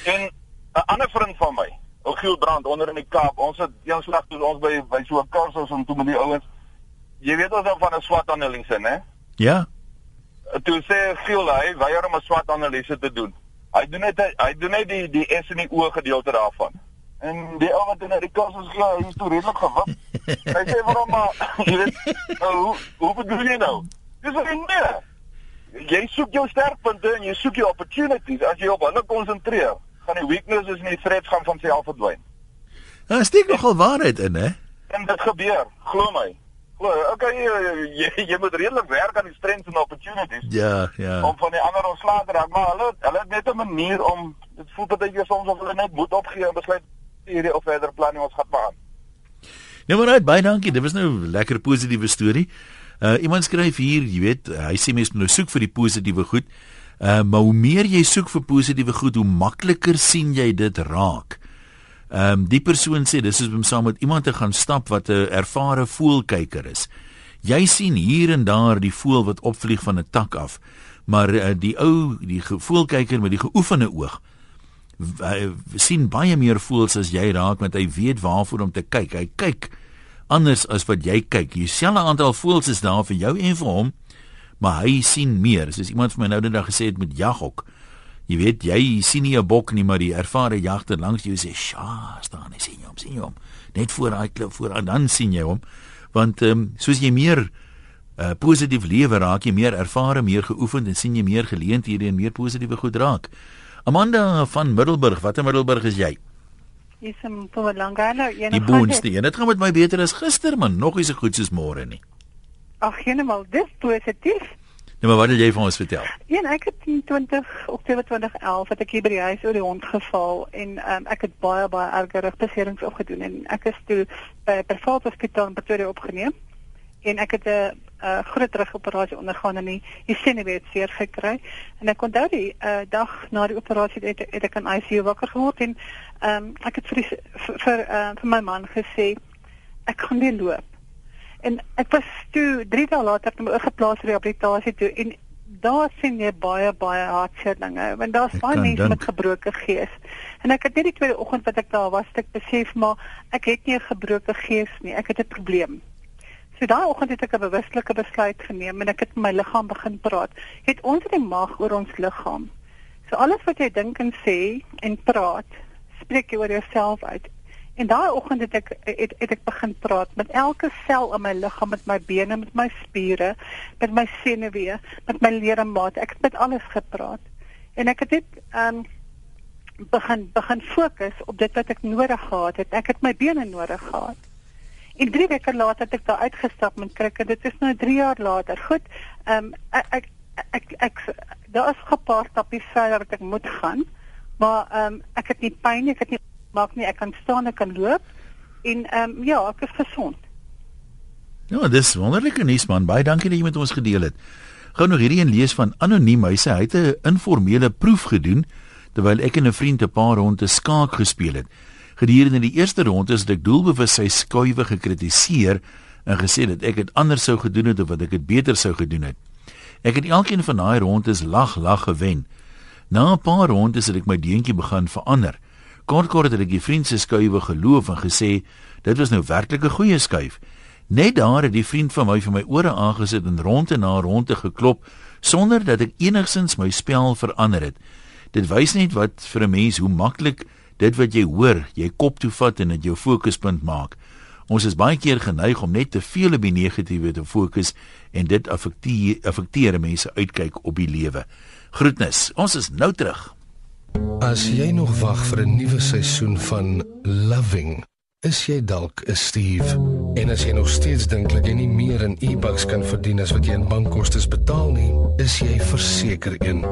[0.05, 1.69] En 'n ander vriend van my,
[2.07, 3.37] Ook Gielbrand onder in die Kaap.
[3.37, 6.15] Ons het een slag toe ons by by so 'n kursus om toe met die
[6.15, 6.45] ouens.
[7.19, 9.03] Jy weet ons dan van 'n SWOT analise, né?
[9.35, 9.65] Ja.
[10.63, 13.35] Toe sê Giel hy weier om 'n SWOT analise te doen.
[13.71, 16.71] Hy doen net hy doen net die die S en die O gedeelte daarvan.
[17.19, 19.89] En die ou wat in die kursus gee, hy is toe redelik gewip.
[20.27, 21.33] hy sê waarom maar
[21.65, 23.75] jy weet nou, hoe hoe bedoel jy nou?
[24.21, 25.85] Dis wat ek nee.
[25.89, 28.43] Jy soek jou sterkpunte en jy soek jou opportunities.
[28.45, 29.75] As jy op hulle konsentreer,
[30.05, 32.21] gaan die weaknesses en die threats gaan van self verdwyn.
[33.07, 34.49] Daar steek nogal waarheid in, hè?
[34.87, 36.27] En dit gebeur, glo my.
[36.77, 37.53] Glo, okay, jy,
[37.97, 41.15] jy jy moet redelik werk aan die strengths en opportunities Ja, ja.
[41.25, 44.35] om van die ander ontslae te raak, maar hulle hulle het net 'n manier om
[44.59, 46.83] dit voel baie keer soms of hulle net moet opgee en besluit
[47.27, 48.73] hierdie of verder planning ons gaan baan.
[49.87, 50.71] Nou maar uit, baie dankie.
[50.71, 52.47] Dit was nou 'n lekker positiewe storie.
[52.99, 56.23] Uh iemand skryf hier, jy weet, hy sê mense moet nou soek vir die positiewe
[56.23, 56.45] goed.
[56.99, 61.39] Uh maar hoe meer jy soek vir positiewe goed, hoe makliker sien jy dit raak.
[62.09, 65.09] Ehm um, die persoon sê dis is om saam met iemand te gaan stap wat
[65.09, 66.87] 'n ervare voelkyker is.
[67.41, 70.59] Jy sien hier en daar die voël wat opvlieg van 'n tak af,
[71.05, 74.21] maar uh, die ou, die voelkyker met die geoefende oog,
[74.97, 79.13] hy sien baie meer voels as jy raak want hy weet waarvoor om te kyk.
[79.13, 79.69] Hy kyk
[80.33, 81.53] anders as wat jy kyk.
[81.53, 83.91] Dieselfde aantal voels is daar vir jou en vir hom,
[84.63, 85.71] maar hy sien meer.
[85.73, 87.65] Soos iemand vir my nou net gesê het met jaghok.
[88.27, 91.55] Jy weet jy sien nie 'n bok nie, maar die ervare jagter langs jou sê,
[91.55, 93.35] "Sja, staan hy sien hom, sien hom."
[93.73, 95.61] Net voor daai klip voor en dan sien jy hom.
[96.11, 97.49] Want ehm um, soos jy meer
[98.17, 102.15] uh, positief lewe raak, jy meer ervare, meer geoefen en sien jy meer geleenthede en
[102.15, 103.29] meer positiewe goed raak.
[103.87, 106.17] Amanda van Middelburg, watter Middelburg is jy?
[106.99, 109.21] Dis 'n Mpumalanga, een Die boonste een.
[109.21, 110.75] Dit gaan met my beter as gister, man.
[110.77, 112.01] Nog nie so goed soos môre nie.
[112.79, 114.43] Ag, heeltemal dis positief.
[114.99, 116.03] Nou maar wat wil jy vir ons vertel?
[116.27, 119.61] Een ek het in 20 Oktober 2011 het ek hier by die huis oor die
[119.61, 124.05] hond geval en um, ek het baie baie erge rugbeserings opgedoen en ek is toe
[124.43, 126.33] by 'n privaat hospitaal in Pretoria opgeneem
[127.01, 131.37] en ek het 'n uh, groot rugoperasie ondergaan en die, die senuwee het seer gekry.
[131.79, 135.31] En ek onthou die uh, dag na die operasie het, het ek in ICU wakker
[135.33, 135.77] geword en
[136.21, 137.07] um, ek het vir die,
[137.45, 139.13] vir vir, uh, vir my man gesê
[139.87, 140.65] ek gaan weer loop.
[141.45, 145.15] En ek was toe 3 dae later het my oorgeplaas rehabilitasie toe en
[145.63, 148.89] daar sien jy baie baie hartseer dinge want daar's baie mense dink.
[148.89, 149.93] met gebroke gees.
[150.43, 152.99] En ek het net die tweede oggend wat ek daar was ek besef maar
[153.31, 154.93] ek het nie 'n gebroke gees nie.
[154.93, 155.81] Ek het 'n probleem
[156.57, 159.67] So daai oggend het ek 'n bewuslike besluit geneem en ek het met my liggaam
[159.67, 160.31] begin praat.
[160.65, 162.49] Het ons het die mag oor ons liggaam.
[163.09, 165.45] So alles wat jy dink en sê en praat,
[166.01, 167.27] spreek jy oor jouself uit.
[167.75, 171.33] En daai oggend het ek het, het ek begin praat met elke sel in my
[171.33, 173.35] liggaam, met my bene, met my spiere,
[173.79, 175.99] met my senuwee, met my ledemate.
[175.99, 177.21] Ek het met alles gepraat.
[177.73, 178.85] En ek het dit ehm um,
[179.93, 182.73] begin begin fokus op dit wat ek nodig gehad het.
[182.73, 184.26] Ek het my bene nodig gehad.
[184.97, 187.25] En 3 weke later het ek daar uitgestap met krikke.
[187.25, 188.57] Dit is nou 3 jaar later.
[188.57, 188.85] Goed.
[189.23, 190.05] Ehm um, ek ek
[190.51, 191.01] ek, ek
[191.53, 193.85] daar is 'n paar stappies verder wat ek moet gaan.
[194.37, 196.19] Maar ehm um, ek het nie pyn nie, ek het nie
[196.51, 198.01] maak nie, ek kan staan, ek kan loop
[198.63, 200.17] en ehm um, ja, ek is gesond.
[201.47, 202.85] Ja, dis wonderlike nuus man.
[202.85, 204.15] Baie dankie dat jy met ons gedeel het.
[204.77, 206.25] Gou nog hierdie een lees van anoniem.
[206.25, 208.45] Hy sê hy het 'n informele proef gedoen
[208.93, 211.47] terwyl ek en 'n vriend 'n paar ronde skaak gespeel het.
[211.97, 215.57] Gedurende die eerste ronde het ek doelbewus sy skuwe gekritiseer
[216.05, 218.75] en gesê dat ek dit anders sou gedoen het of wat ek dit beter sou
[218.77, 219.17] gedoen het.
[219.81, 222.27] Ek het elkeen van daai rondes lag lag gewen.
[222.93, 225.39] Na 'n paar rondes het ek my deentjie begin verander.
[225.85, 228.45] Kort kort het ek die vriend se skuwe geloof en gesê
[228.81, 230.39] dit was nou werklik 'n goeie skuif.
[230.87, 234.35] Net daar het die vriend van my vir my ore aangesit en ronde na ronde
[234.35, 234.85] geklop
[235.19, 237.75] sonder dat ek enigsins my spel verander het.
[238.31, 240.45] Dit wys net wat vir 'n mens hoe maklik
[240.77, 243.97] dit wat jy hoor, jy kop toe vat en dit jou fokuspunt maak.
[244.47, 247.73] Ons is baie keer geneig om net te veel op die negatiewe te fokus
[248.15, 251.25] en dit affekteer affekteer mense uitkyk op die lewe.
[251.75, 252.31] Groetnis.
[252.35, 253.33] Ons is nou terug.
[254.23, 257.83] As jy nog wag vir 'n nuwe seisoen van Loving,
[258.25, 259.77] is jy dalk 'n Steve.
[260.15, 263.31] En as jy nog steeds dink dat jy nie meer in e-bucks kan verdien as
[263.31, 266.63] wat jy in bankkoste betaal nie, is jy verseker een.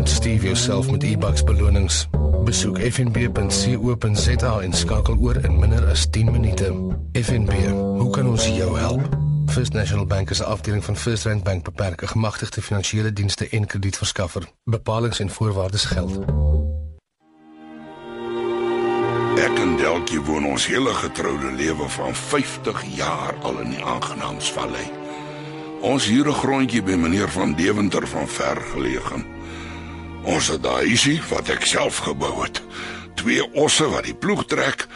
[0.00, 2.08] Ontstief jouself met e-bucks belonings.
[2.44, 6.72] Besoek fnb.co.za en skakel oor in minder as 10 minute.
[7.12, 7.52] FNB,
[7.98, 9.08] hoe kan ons jou help?
[9.46, 13.48] First National Bank is 'n afdeling van First Rand Bank beperk, 'n gemagtigde finansiële dienste
[13.48, 14.42] en kredietverskaffer.
[14.64, 16.18] Bepalings en voorwaardes geld.
[19.36, 24.90] Ek en Delkie woon ons hele getroude lewe van 50 jaar al in die aangenaamsvallei.
[25.80, 29.38] Ons huur 'n grondjie by meneer van Deventer van ver geleë.
[30.24, 32.62] Ons het daai huisie wat ek self gebou het.
[33.20, 34.86] twee osse wat die ploeg trek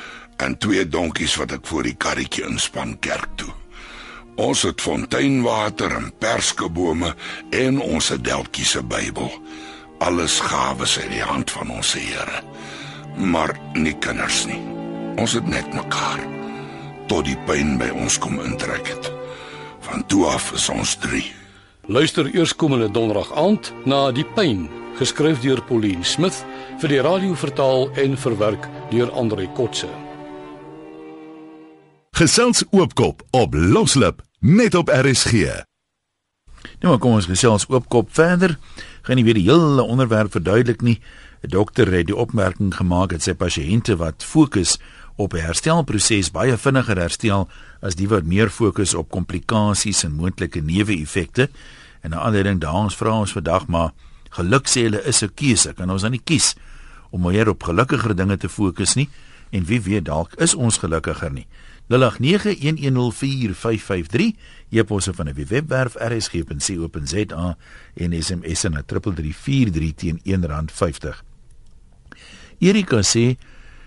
[0.41, 3.53] en twee donkies wat ek voor die karretjie inspan kerk toe.
[4.41, 7.13] Ons het fonteinwater en perskebome
[7.55, 9.31] en ons het deltjie se Bybel.
[10.03, 12.41] Alles gawes uit die hand van ons Here.
[13.17, 14.59] Maar nie kinders nie.
[15.21, 16.25] Ons het net mekaar
[17.07, 19.13] tot die pyn by ons kom intrek het.
[19.85, 21.44] Van toe af is ons 3.
[21.87, 26.39] Luister eers komende donderdag aand na Die Pyn, geskryf deur Pauline Smith
[26.81, 29.91] vir die radio vertaal en verwerk deur Andre Kotse.
[32.17, 35.45] Gesels oopkop op Loslip net op RSG.
[36.81, 38.57] Nou maar kom ons gesels oopkop verder.
[39.05, 41.03] Gaan nie weer die hele onderwerp verduidelik nie.
[41.45, 44.79] 'n Dokter het die opmerking gemaak dat sy pasiënte wat fokus
[45.17, 47.49] op 'n herstelproses baie vinniger herstel
[47.85, 51.51] as die wat meer fokus op komplikasies en moontlike neeweffekte.
[52.01, 53.93] En 'n ander ding, daans vra ons vandag maar
[54.31, 55.73] geluk sê hulle is 'n keuse.
[55.75, 56.55] Kan ons dan nie kies
[57.11, 59.09] om meer op gelukkiger dinge te fokus nie?
[59.51, 61.47] En wie weet dalk is ons gelukkiger nie.
[61.89, 61.97] 0891104553
[64.71, 67.57] e-posse van 'n webwerf rsg.co.za
[67.95, 71.23] en SMS na 3343 teen R1.50.
[72.59, 73.37] Erika sê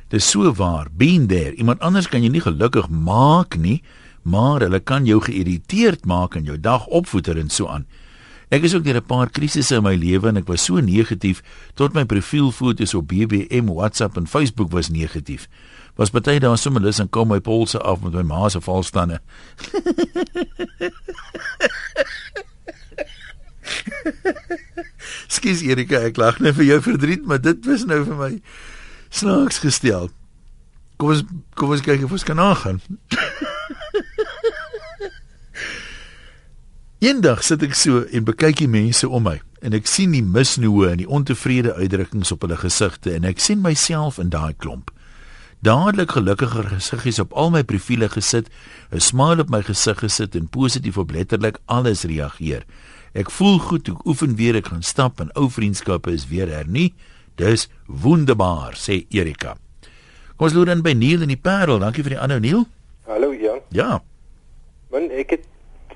[0.09, 1.53] dis so waar, been there.
[1.55, 3.81] Iemand anders kan jou nie gelukkig maak nie,
[4.23, 7.87] maar hulle kan jou geïrriteerd maak en jou dag opvoeder en so aan.
[8.49, 11.43] Ek is ook deur 'n paar krisisse in my lewe en ek was so negatief
[11.75, 15.47] tot my profielfoto's op BBM, WhatsApp en Facebook was negatief
[15.97, 19.19] was baie daar sommer lus en kom my polse af met my ma se valstande.
[25.27, 28.41] Skus Erika, ek lag net vir jou verdriet, maar dit was nou vir my
[29.09, 30.09] snaaks gestel.
[30.97, 32.81] Kom ons kom ons kyk of ons kan aangaan.
[36.99, 40.91] Eendag sit ek so en bekyk die mense om my en ek sien die misnoë
[40.91, 44.91] en die ontevrede uitdrukkings op hulle gesigte en ek sien myself in daai klomp
[45.59, 48.49] dadelik gelukkiger gesiggies op al my profile gesit,
[48.91, 52.65] 'n smile op my gesig gesit en positief op letterlik alles reageer.
[53.13, 56.93] Ek voel goed, ek oefen weer, ek gaan stap en ou vriendskappe is weer hernie.
[57.37, 59.51] Dis wonderbaar, sê Erika.
[60.37, 61.77] Kom ons loer dan by Neil in die Parel.
[61.83, 62.63] Dankie vir die aanhou Neil.
[63.05, 63.61] Hallo Jan.
[63.77, 63.99] Ja.
[64.89, 65.45] Man, ek het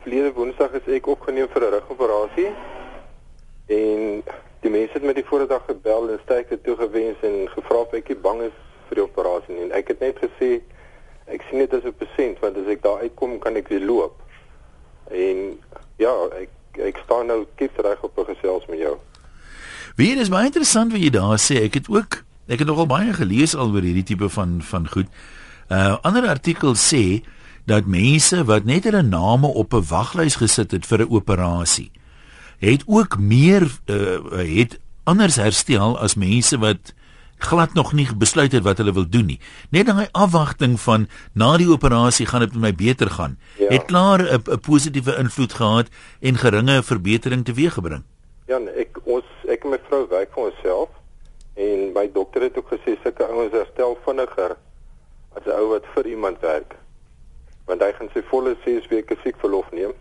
[0.03, 2.51] verlede Woensdag is ek opgeneem vir 'n rugoperasie.
[3.73, 4.21] En
[4.61, 8.21] die mense het my die vorige dag gebel en sterkte toegewens en gevra of ek
[8.21, 8.57] bang is
[8.89, 9.63] vir die operasie nie.
[9.63, 10.61] En ek het net gesê
[11.25, 14.21] ek sien dit as 'n persent want as ek daar uitkom kan ek weer loop.
[15.09, 15.57] En
[15.97, 18.99] ja, ek ek staan nou kies reg op 'n gesels met jou.
[19.95, 21.63] Wie is baie interessant wat jy daar sê.
[21.63, 25.07] Ek het ook ek het nogal baie gelees al oor hierdie tipe van van goed.
[25.69, 27.23] Uh ander artikel sê
[27.65, 31.91] dat mense wat net hulle name op 'n waglys gesit het vir 'n operasie
[32.61, 34.19] het ook meer uh,
[34.57, 36.93] het anders herstel as mense wat
[37.41, 39.39] glad nog nie besluit het wat hulle wil doen nie.
[39.73, 43.39] Net daai afwagting van na die operasie gaan dit met my beter gaan.
[43.57, 43.71] Ja.
[43.73, 45.87] Het klaar 'n positiewe invloed gehad
[46.19, 48.03] en geringe verbetering teweeggebring.
[48.47, 49.25] Ja, ek ons
[49.71, 50.89] en my vrou werk vir onsself
[51.55, 54.55] en my dokter het ook gesê sulke ouens herstel vinniger
[55.35, 56.75] as 'n ou wat vir iemand werk.
[57.65, 59.93] Want hy gaan sy volle 6 weke siek verlof neem,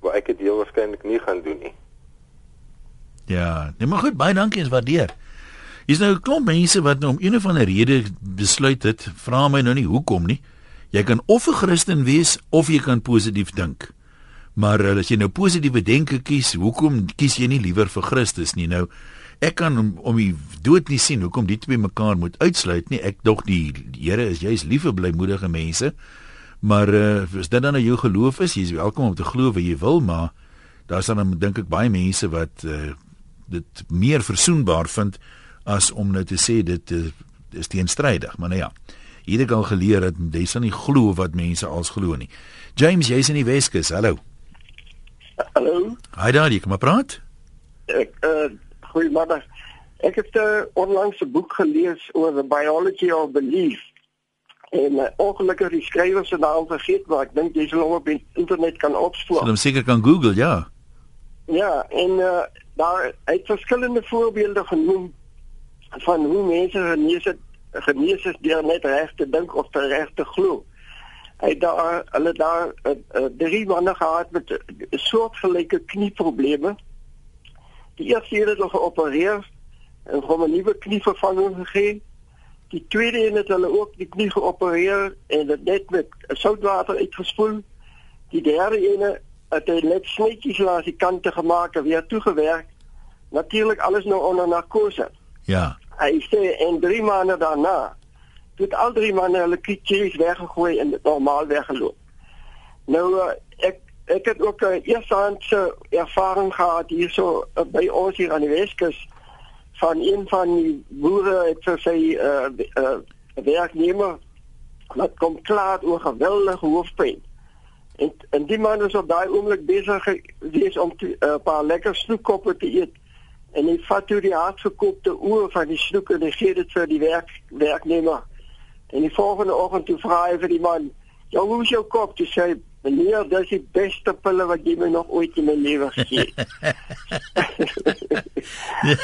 [0.00, 1.74] wat ek dit heel waarskynlik nie gaan doen nie.
[3.26, 5.14] Ja, nee maar goed, baie dankie, is waardeer.
[5.86, 9.48] Hier's nou 'n klomp mense wat nou om een of ander rede besluit het, vra
[9.48, 10.40] my nou nie hoekom nie.
[10.90, 13.90] Jy kan of 'n Christen wees of jy kan positief dink.
[14.58, 18.66] Maar as jy nou positiewe denke kies, hoekom kies jy nie liewer vir Christus nie?
[18.70, 18.88] Nou
[19.38, 20.32] ek kan om, om die
[20.66, 22.98] dood nie sien hoekom die twee mekaar moet uitsluit nie.
[22.98, 25.92] Ek dog die, die Here is juis lief vir blymoedige mense.
[26.58, 29.62] Maar uh, as dit dan nou jou geloof is, jy's welkom om te glo wat
[29.62, 30.32] jy wil, maar
[30.90, 32.96] daar's dan dink ek baie mense wat uh,
[33.46, 35.20] dit meer versoenbaar vind
[35.68, 37.04] as om nou te sê dit uh,
[37.54, 38.72] is teenstrydig, maar nou ja.
[39.28, 42.30] Hierde kan geleer dat jy sal nie glo wat mense als glo nie.
[42.80, 43.92] James, jy's in die Weskus.
[43.94, 44.16] Hallo.
[45.52, 45.96] Hallo.
[46.18, 47.20] Hi daar, jy kom maar praat.
[47.86, 48.48] Ek uh
[48.88, 49.42] goeiemôre.
[50.06, 53.80] Ek het uh, onlangs 'n boek gelees oor the biology of belief.
[54.70, 58.06] En uh, ongelukkig die skrywer se naam vergeet, maar ek dink jy sal hom op
[58.06, 59.38] die internet kan opspoor.
[59.38, 60.68] Sal hom seker kan Google, ja.
[61.44, 62.42] Ja, en uh
[62.78, 65.14] daar het verskillende voorbeelde genoem
[65.90, 67.38] van hoe mense genees het
[67.72, 70.64] genees is deur net reg te dink of te reg te glo.
[71.38, 74.58] Hy daar hulle daar uh, uh, drie manne gehad met
[74.90, 76.76] soortgelyke knieprobleme.
[77.94, 79.50] Die eerste een het geopereer
[80.02, 82.02] en hom 'n nuwe knievervanging gegee.
[82.68, 87.62] Die tweede een het hulle ook die knie geopereer en dit net met soutwater uitgespoel.
[88.30, 92.66] Die derde een het hy net snytjies langs die kante gemaak en weer toegewerk.
[93.30, 95.10] Natuurlik alles nou onder narkose.
[95.42, 95.78] Ja.
[95.98, 97.97] Hy sê en 3 maande daarna
[98.58, 101.96] het al drie manne hulle kitjies weggegooi en normaal weggeloop.
[102.84, 108.16] Nou uh, ek ek het ook 'n uh, eershandse ervaring gehad hierso uh, by ons
[108.16, 109.08] hier aan die Weskus
[109.72, 112.98] van een van die boere het vir sy uh,
[113.34, 114.18] werknemer
[114.94, 117.22] wat kom klaar oor geweldige hoofpyn.
[117.96, 121.96] En en die man was op daai oomblik besig gewees om 'n uh, paar lekker
[121.96, 122.94] snoekkoppe te eet.
[123.52, 126.98] En hy vat toe die hardgekookte oor van die snoek en hy gee dit die
[126.98, 128.22] werk werknemer.
[128.88, 130.90] En die volgende oggend toe vra hy vir die man:
[131.28, 134.76] "Ja, hoe is jou kop?" Toe sê hy: "Meneer, dis die beste pille wat jy
[134.76, 136.48] my nog ooit in my lewe gegee het."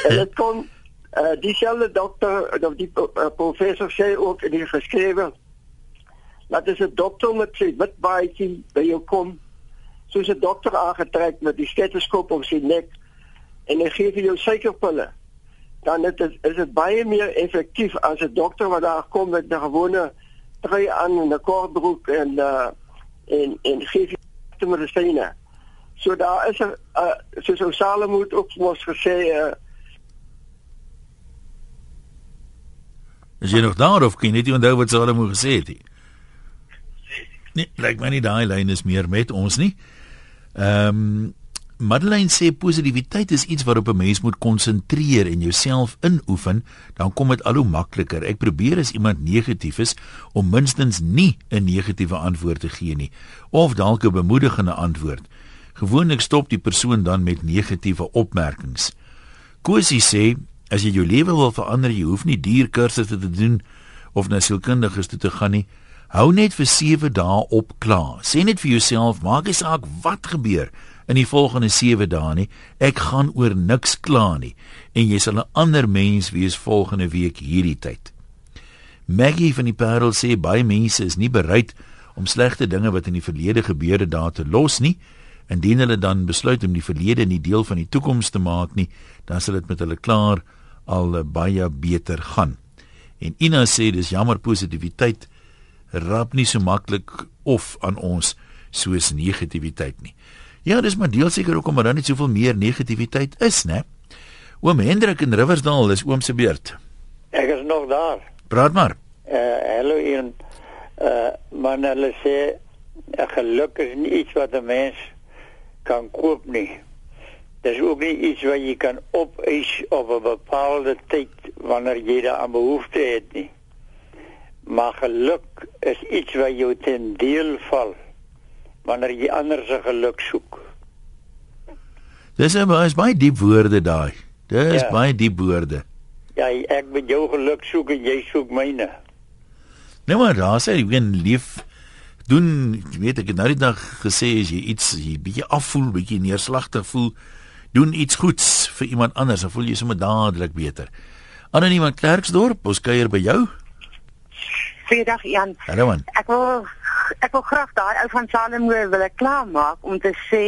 [0.07, 0.69] en dit kon
[1.17, 5.31] uh, dieselfde dokter of die uh, professor sê ook in die geskrewe
[6.47, 9.39] dat as 'n dokter met sy wit baadjie by jou kom,
[10.07, 12.87] soos 'n dokter aangetrek met die stetoskoop op sy nek
[13.65, 15.09] en hy gee vir jou suikerpille,
[15.85, 19.45] dan dit is, is dit baie meer effektief as 'n dokter wat daar kom met
[19.49, 20.13] 'n gewone
[20.61, 22.67] trui aan en 'n kortbroek en uh
[23.25, 24.07] en en gee
[24.57, 25.33] die medisyne.
[25.95, 29.53] So daar is 'n uh, soos ou Salomo ook mos gesê uh
[33.39, 35.77] Is jy nog daar of kan jy net onthou wat Salomo gesê het?
[37.53, 39.75] Nee, lyk my nie daai lyn is meer met ons nie.
[40.53, 41.33] Ehm um,
[41.77, 47.29] Madeleine sê positiwiteit is iets waarop 'n mens moet konsentreer en jouself inoefen, dan kom
[47.29, 48.23] dit al hoe makliker.
[48.23, 49.95] Ek probeer as iemand negatief is
[50.31, 53.11] om minstens nie 'n negatiewe antwoord te gee nie
[53.49, 55.27] of dalk 'n bemoedigende antwoord.
[55.73, 58.91] Gewoonlik stop die persoon dan met negatiewe opmerkings.
[59.61, 60.37] Kosie sê
[60.69, 63.61] as jy jou lewe wil verander, jy hoef nie duur kursusse te doen
[64.13, 65.67] of na sielkundiges toe te gaan nie.
[66.07, 68.19] Hou net vir 7 dae op klaar.
[68.21, 70.71] Sê net vir jouself, maak nie saak wat gebeur
[71.07, 72.49] in die volgende 7 dae nie.
[72.79, 74.55] Ek gaan oor niks kla nie
[74.93, 78.11] en jy sal 'n ander mens wees volgende week hierdie tyd.
[79.05, 81.73] Maggie van die Parel sê baie mense is nie bereid
[82.15, 84.97] om slegte dinge wat in die verlede gebeur het daar te los nie.
[85.47, 88.89] Indien hulle dan besluit om die verlede nie deel van die toekoms te maak nie,
[89.25, 90.41] dan sal dit met hulle klaar
[90.85, 92.57] al baie beter gaan.
[93.19, 95.27] En Ina sê dis jammer positiwiteit
[95.91, 97.11] rap nie so maklik
[97.43, 98.33] of aan ons
[98.71, 100.15] soos negativiteit nie.
[100.65, 103.83] Ja, dis maar deel seker hoekom daar net soveel meer negativiteit is, né?
[104.65, 106.71] Oom Hendrik in Riversdal is oom se beurt.
[107.29, 108.23] Ek is nog daar.
[108.49, 108.95] Praat maar.
[109.29, 110.31] Eh uh, hallo een
[110.95, 112.57] eh uh, man hulle sê
[113.35, 114.95] geluk is nie iets wat 'n mens
[115.83, 116.79] kan koop nie.
[117.61, 122.51] Dis ook nie iets wat jy kan opeis op 'n bepaalde tyd wanneer jy daaraan
[122.51, 123.49] behoefte het nie.
[124.63, 127.95] Maar geluk is iets wat jou ten deel val
[128.85, 130.59] wanneer jy ander se geluk soek.
[132.35, 134.13] Dis baie baie diep woorde daai.
[134.51, 134.89] Dis ja.
[134.91, 135.83] baie diep woorde.
[136.35, 138.89] Ja, ek met jou geluk soek en jy soek myne.
[140.05, 141.63] Nee maar daar sê jy gaan lief
[142.29, 142.47] doen,
[142.91, 146.19] jy weet ek het nou die dag gesê as jy iets jy bietjie afvoel, bietjie
[146.21, 147.11] neerslagtig voel,
[147.77, 150.89] doen iets goeds vir iemand anders, dan voel jy sommer dadelik beter.
[151.55, 153.45] Anoniem in Klerksdorp, ons kuier by jou.
[154.89, 155.55] Goeiedag Jan.
[155.65, 156.03] Hallo man.
[156.19, 156.65] Ek wil
[157.19, 160.43] ek wil graag daai ou van Salomo wil ek klaar maak om te sê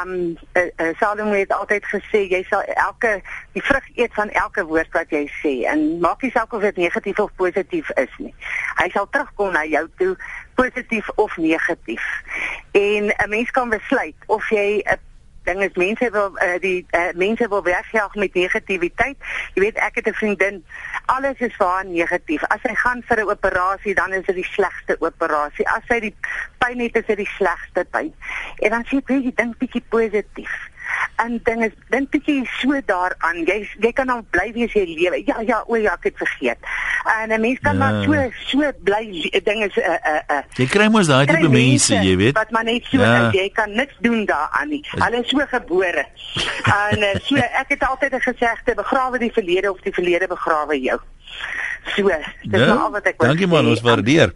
[0.00, 0.12] um
[0.54, 3.20] uh, uh, Salomo het altyd gesê jy sal elke
[3.56, 6.82] die vrug eet van elke woord wat jy sê en maak nie saak of dit
[6.84, 8.34] negatief of positief is nie.
[8.80, 10.14] Hy sal terugkom na jou toe
[10.60, 12.04] positief of negatief.
[12.72, 15.09] En 'n mens kan besluit of jy 'n
[15.44, 19.16] ding is mense wil uh, die uh, mense wil wegjaag met negativiteit.
[19.54, 20.64] Jy weet ek het 'n vriendin,
[21.06, 22.42] alles is vir haar negatief.
[22.48, 25.68] As sy gaan vir 'n operasie, dan is dit die slegste operasie.
[25.68, 26.14] As sy die
[26.58, 28.14] pyn het, is dit die slegste pyn.
[28.58, 30.70] En dan sê jy dink bietjie positief
[31.16, 35.22] en ding is dink bietjie so daaraan jy jy kan dan bly wees jy lewe
[35.26, 36.70] ja ja o ja ek het vergeet
[37.04, 37.78] en 'n mens kan ja.
[37.78, 38.12] maar so
[38.46, 41.94] so bly ding is 'n uh, 'n uh, uh, jy kry mos daai tipe mense
[41.94, 43.28] jy weet wat maar net so ja.
[43.28, 46.04] is, jy kan niks doen daaraan nie hulle is so gebore
[46.64, 50.80] en uh, so ek het altyd 'n gesegde begrawe die verlede of die verlede begrawe
[50.80, 50.98] jou
[51.96, 52.08] so
[52.42, 52.74] dis ja?
[52.74, 54.32] al wat ek wil dankie man ons waardeer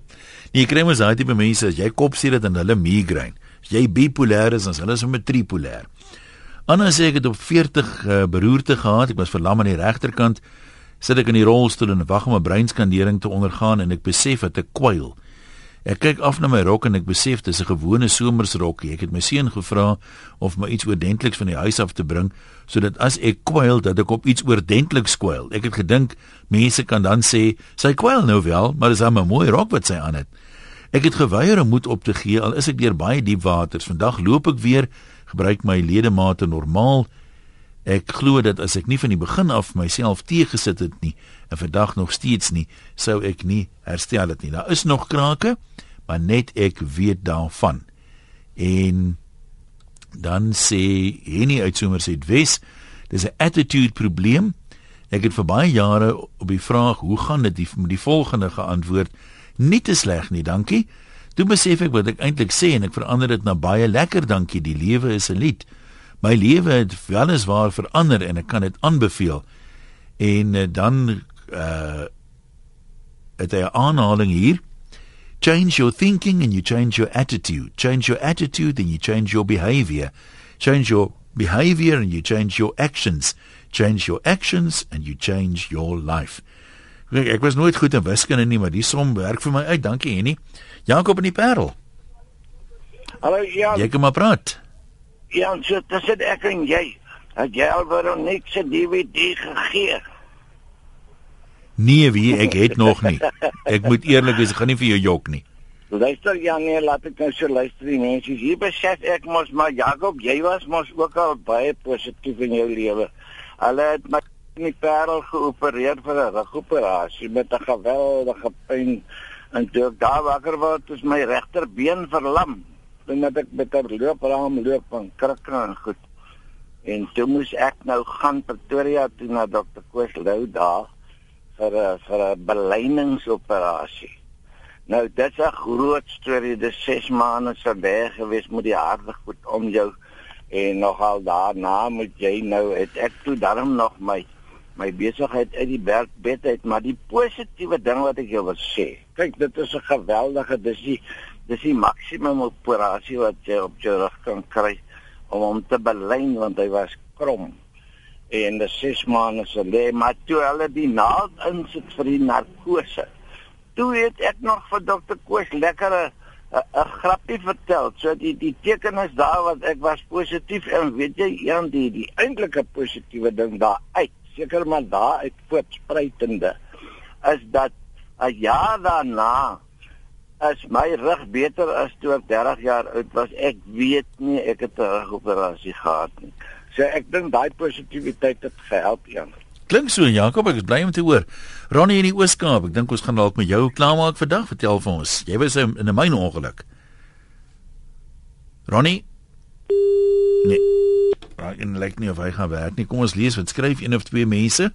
[0.53, 3.35] jy kry mos daai tipe mense as jy kop sien dit en hulle migraine
[3.71, 5.85] jy bipolêr is as hulle is met tripolêr
[6.65, 9.11] Anna sê ek het op 40 uh, eh, beroerte gehad.
[9.13, 10.41] Ek was verlam aan die regterkant.
[11.05, 14.41] Sit ek in die rolstoel en wag om 'n breinskandering te ondergaan en ek besef
[14.41, 15.13] dat ek kwyl.
[15.85, 18.93] Ek kyk af na my rok en ek besef dis 'n gewone somersrokkie.
[18.93, 19.99] Ek het my seun gevra
[20.39, 22.33] of my iets oordentliks van die huis af te bring
[22.67, 25.53] sodat as ek kwyl dat ek op iets oordentliks kwyl.
[25.53, 26.15] Ek het gedink
[26.49, 29.95] mense kan dan sê sy kwyl nou wel, maar dis 'n mooi rok wat sy
[29.95, 30.27] aan het.
[30.91, 33.85] Ek het geweier om moed op te gee al is ek deur baie diep waters.
[33.85, 34.89] Vandag loop ek weer
[35.27, 37.07] gebruik my ledemate normaal
[37.85, 41.13] Ek glo dat as ek nie van die begin af myself teëgesit het nie
[41.53, 42.65] en vandag nog steeds nie,
[42.97, 44.51] sou ek nie herstel het nie.
[44.55, 45.57] Daar is nog krake,
[46.09, 47.83] maar net ek weet daarvan.
[48.57, 49.17] En
[50.17, 50.81] dan sê
[51.29, 52.61] Henny uit Somerset Wes,
[53.09, 54.55] dis 'n attitude probleem.
[55.11, 59.11] Ek het vir baie jare op die vraag hoe gaan dit die, die volgende geantwoord,
[59.57, 60.89] nie te sleg nie, dankie.
[61.35, 64.61] Toe besef ek wat ek eintlik sê en ek verander dit na baie lekker, dankie.
[64.61, 65.67] Die lewe is 'n lied.
[66.25, 69.43] My lewe het weliswaar verander en ek kan dit aanbeveel.
[70.17, 71.21] En uh, dan
[71.53, 72.07] uh
[73.37, 74.61] het hy 'n aanhaling hier.
[75.41, 77.71] Change your thinking and you change your attitude.
[77.77, 80.11] Change your attitude and you change your behavior.
[80.59, 83.35] Change your behavior and you change your actions.
[83.71, 86.41] Change your actions and you change your life.
[87.13, 89.83] Ek, ek was nooit goed in wiskunde nie, maar die som werk vir my uit.
[89.83, 90.39] Dankie, Henny.
[90.85, 91.75] Jakob in die Parel.
[93.21, 93.79] Hallo Jan.
[93.79, 94.64] Jy kom maar praat.
[95.35, 96.85] Jan, so tussen ek en jy,
[97.35, 99.99] het jy al vir niks se DVD gegee?
[101.75, 103.19] Nee, wie ek het nog nie.
[103.67, 105.43] Ek moet eerlik wees, ek gaan nie vir jou jok nie.
[105.95, 108.35] Luister Jan, nee, laat ek nou so luister die mense.
[108.39, 112.69] Hier besef ek mos maar Jakob, jy was mos ook al baie positief in jou
[112.71, 113.09] lewe.
[113.59, 114.23] Hulle het my
[114.55, 119.03] in die parel geopereer vir 'n rugoperasie met 'n geweldige pyn
[119.53, 122.63] en toe ek daar wakker word, is my regterbeen verlam.
[123.05, 126.03] Dan het ek met 'n loopraam loop van krikke en goed.
[126.85, 130.89] En toe moes ek nou gaan Pretoria toe na dokter Koos Lou daar
[131.59, 134.19] vir 'n vir 'n beleiningsoperasie.
[134.87, 136.57] Nou dit's 'n groot storie.
[136.57, 139.93] Dis 6 maande se weg gewees met die harde goed om jou
[140.49, 144.27] en nogal daarna moet jy nou het ek toe daarom nog my
[144.77, 148.99] my besigheid uit die bed uit, maar die positiewe ding wat ek jou wil sê.
[149.15, 151.01] Kyk, dit is 'n geweldige dis die
[151.49, 154.79] dis die maksimum operasie wat jy op jou rug kan kry
[155.29, 157.53] om hom te belyn want hy was krom
[158.35, 163.07] en die 6 maande se lê maar toe hulle die naald insit vir die narkose.
[163.79, 166.13] Toe het ek nog vir dokter Koos lekkere
[166.55, 167.93] 'n grappie vertel.
[167.99, 171.91] So die die teken is daar wat ek was positief en weet jy een die
[171.91, 176.57] die eintlike positiewe ding daar uit seker maar daar uit voortspruitende
[177.33, 177.73] is dat
[178.21, 179.61] 'n jaar daarna
[180.41, 183.33] as my rug beter as toe ek 30 jaar oud was.
[183.39, 186.33] Ek weet nie ek het 'n rugoperasie gehad nie.
[186.77, 189.33] So ek dink daai positiwiteit het gehelp, Jan.
[189.67, 191.25] Klink so Jakob, ek is bly om te hoor.
[191.71, 194.49] Ronnie in die Ooskaap, ek dink ons gaan dalk met jou klaarmaak vandag.
[194.49, 195.23] Vertel vir ons.
[195.27, 196.65] Jy was in 'n myn ongeluk.
[198.67, 199.05] Ronnie?
[200.45, 200.61] Nee.
[201.37, 202.87] Raak in lyk nie of hy gaan werk nie.
[202.87, 204.73] Kom ons lees wat skryf een of twee mense.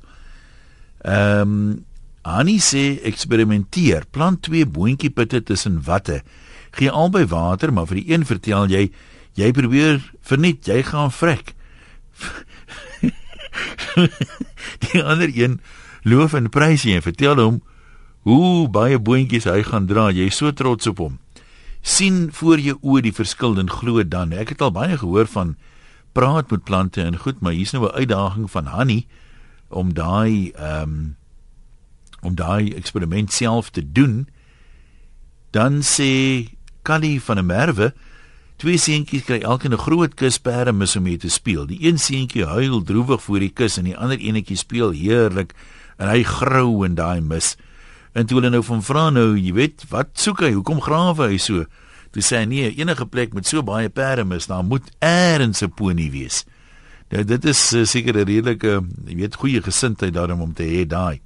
[1.01, 1.85] Ehm um,
[2.21, 4.05] Annie sê eksperimenteer.
[4.11, 6.21] Plant twee boontjie pitte tussen watte.
[6.71, 8.89] Gee albei water, maar vir die een vertel jy
[9.39, 11.53] jy probeer verniet, jy gaan vrek.
[14.89, 15.59] die ander een
[16.03, 17.61] loof en prys hy en vertel hom
[18.27, 20.09] hoe baie boontjies hy gaan dra.
[20.11, 21.19] Jy is so trots op hom.
[21.81, 24.33] sien voor jou oë die verskil en glo dan.
[24.35, 25.55] Ek het al baie gehoor van
[26.11, 29.07] praat met plante en goed, maar hier's nou 'n uitdaging van Hanni
[29.69, 31.15] om daai ehm um,
[32.21, 34.27] om daai eksperiment self te doen.
[35.51, 36.47] Dan sê
[36.81, 37.93] Callie van 'n merwe
[38.59, 41.65] Twee seentjies kry elkeen 'n groot kusperde mis om mee te speel.
[41.65, 45.53] Die een seentjie huil droewig voor die kus en die ander enetjie speel heerlik
[45.97, 47.55] en hy grou in daai mis.
[48.11, 50.51] En toe hulle nou van vra nou, jy weet, wat soek hy?
[50.51, 51.65] Hoekom grawe hy so?
[52.11, 55.71] Toe sê hy nee, enige plek met so baie perde mis, daar moet eers 'n
[55.71, 56.43] ponie wees.
[57.11, 60.85] Nou dit is uh, seker 'n redelike, jy weet, goeie gesindheid daarom om te hê
[60.85, 61.21] daai.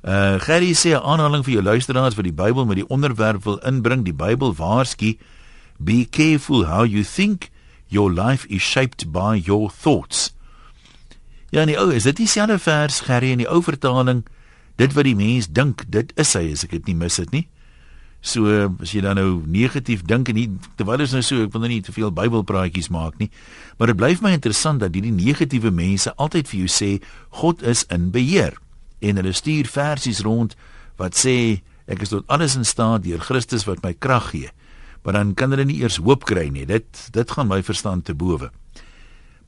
[0.00, 3.58] Uh Gerry sê 'n aanhaling vir jou luisteraars wat die Bybel met die onderwerp wil
[3.58, 5.16] inbring, die Bybel waarsku
[5.78, 7.50] Be careful how you think.
[7.88, 10.34] Your life is shaped by your thoughts.
[11.50, 14.24] Ja nee, ou, is dit dieselfde vers Gerry in die ou vertaling?
[14.76, 17.48] Dit wat die mens dink, dit is hy, as ek dit nie mis het nie.
[18.20, 18.46] So
[18.80, 20.46] as jy dan nou negatief dink en nie
[20.76, 23.30] terwyl is nou so, ek wil nou nie te veel Bybelpraatjies maak nie,
[23.76, 26.90] maar dit bly vir my interessant dat hierdie negatiewe mense altyd vir jou sê
[27.40, 28.60] God is in beheer
[29.00, 30.56] en hulle stuur versies rond
[30.96, 34.50] wat sê ek is tot alles in staat deur Christus wat my krag gee
[35.02, 36.66] maar dan kan hulle nie eers hoop kry nie.
[36.66, 38.50] Dit dit gaan my verstand te bowe.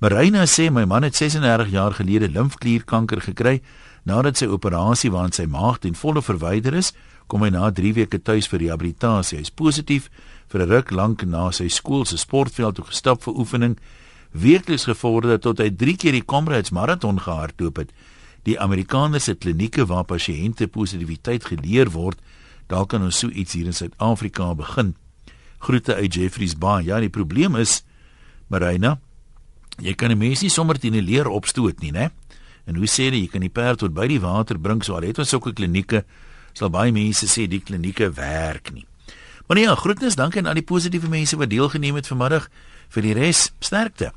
[0.02, 3.60] Marina sê my man het 36 jaar gelede limfklierkanker gekry.
[4.02, 6.90] Nadat sy operasie waarin sy maag ten volle verwyder is,
[7.30, 9.38] kom hy na 3 weke tuis vir rehabilitasie.
[9.38, 10.10] Hy is positief
[10.48, 13.78] vir 'n ruk lank na sy skool se sportveld toe gestap vir oefening.
[14.32, 17.92] Weekliks gevorder tot hy 3 keer die Comrades marathon gehardloop het.
[18.44, 22.18] Die Amerikaanse klinieke waar pasiënte positiwiteit geleer word,
[22.66, 24.96] dalk kan ons so iets hier in Suid-Afrika begin.
[25.58, 26.82] Groete uit Jeffreys Bay.
[26.84, 27.82] Ja, die probleem is
[28.48, 28.98] Marina
[29.80, 32.10] Jy kan 'n mens nie sommer teen 'n leer opstoot nie, né?
[32.66, 35.02] En hoe sê jy jy kan die perd tot by die water bring so al
[35.02, 36.04] het ons sulke klinieke
[36.52, 38.86] sal baie mense sê die klinieke werk nie.
[39.46, 42.48] Maar nee, ja, groetnis, dankie aan al die positiewe mense wat deelgeneem het vanmiddag
[42.88, 44.12] vir die res sterkte.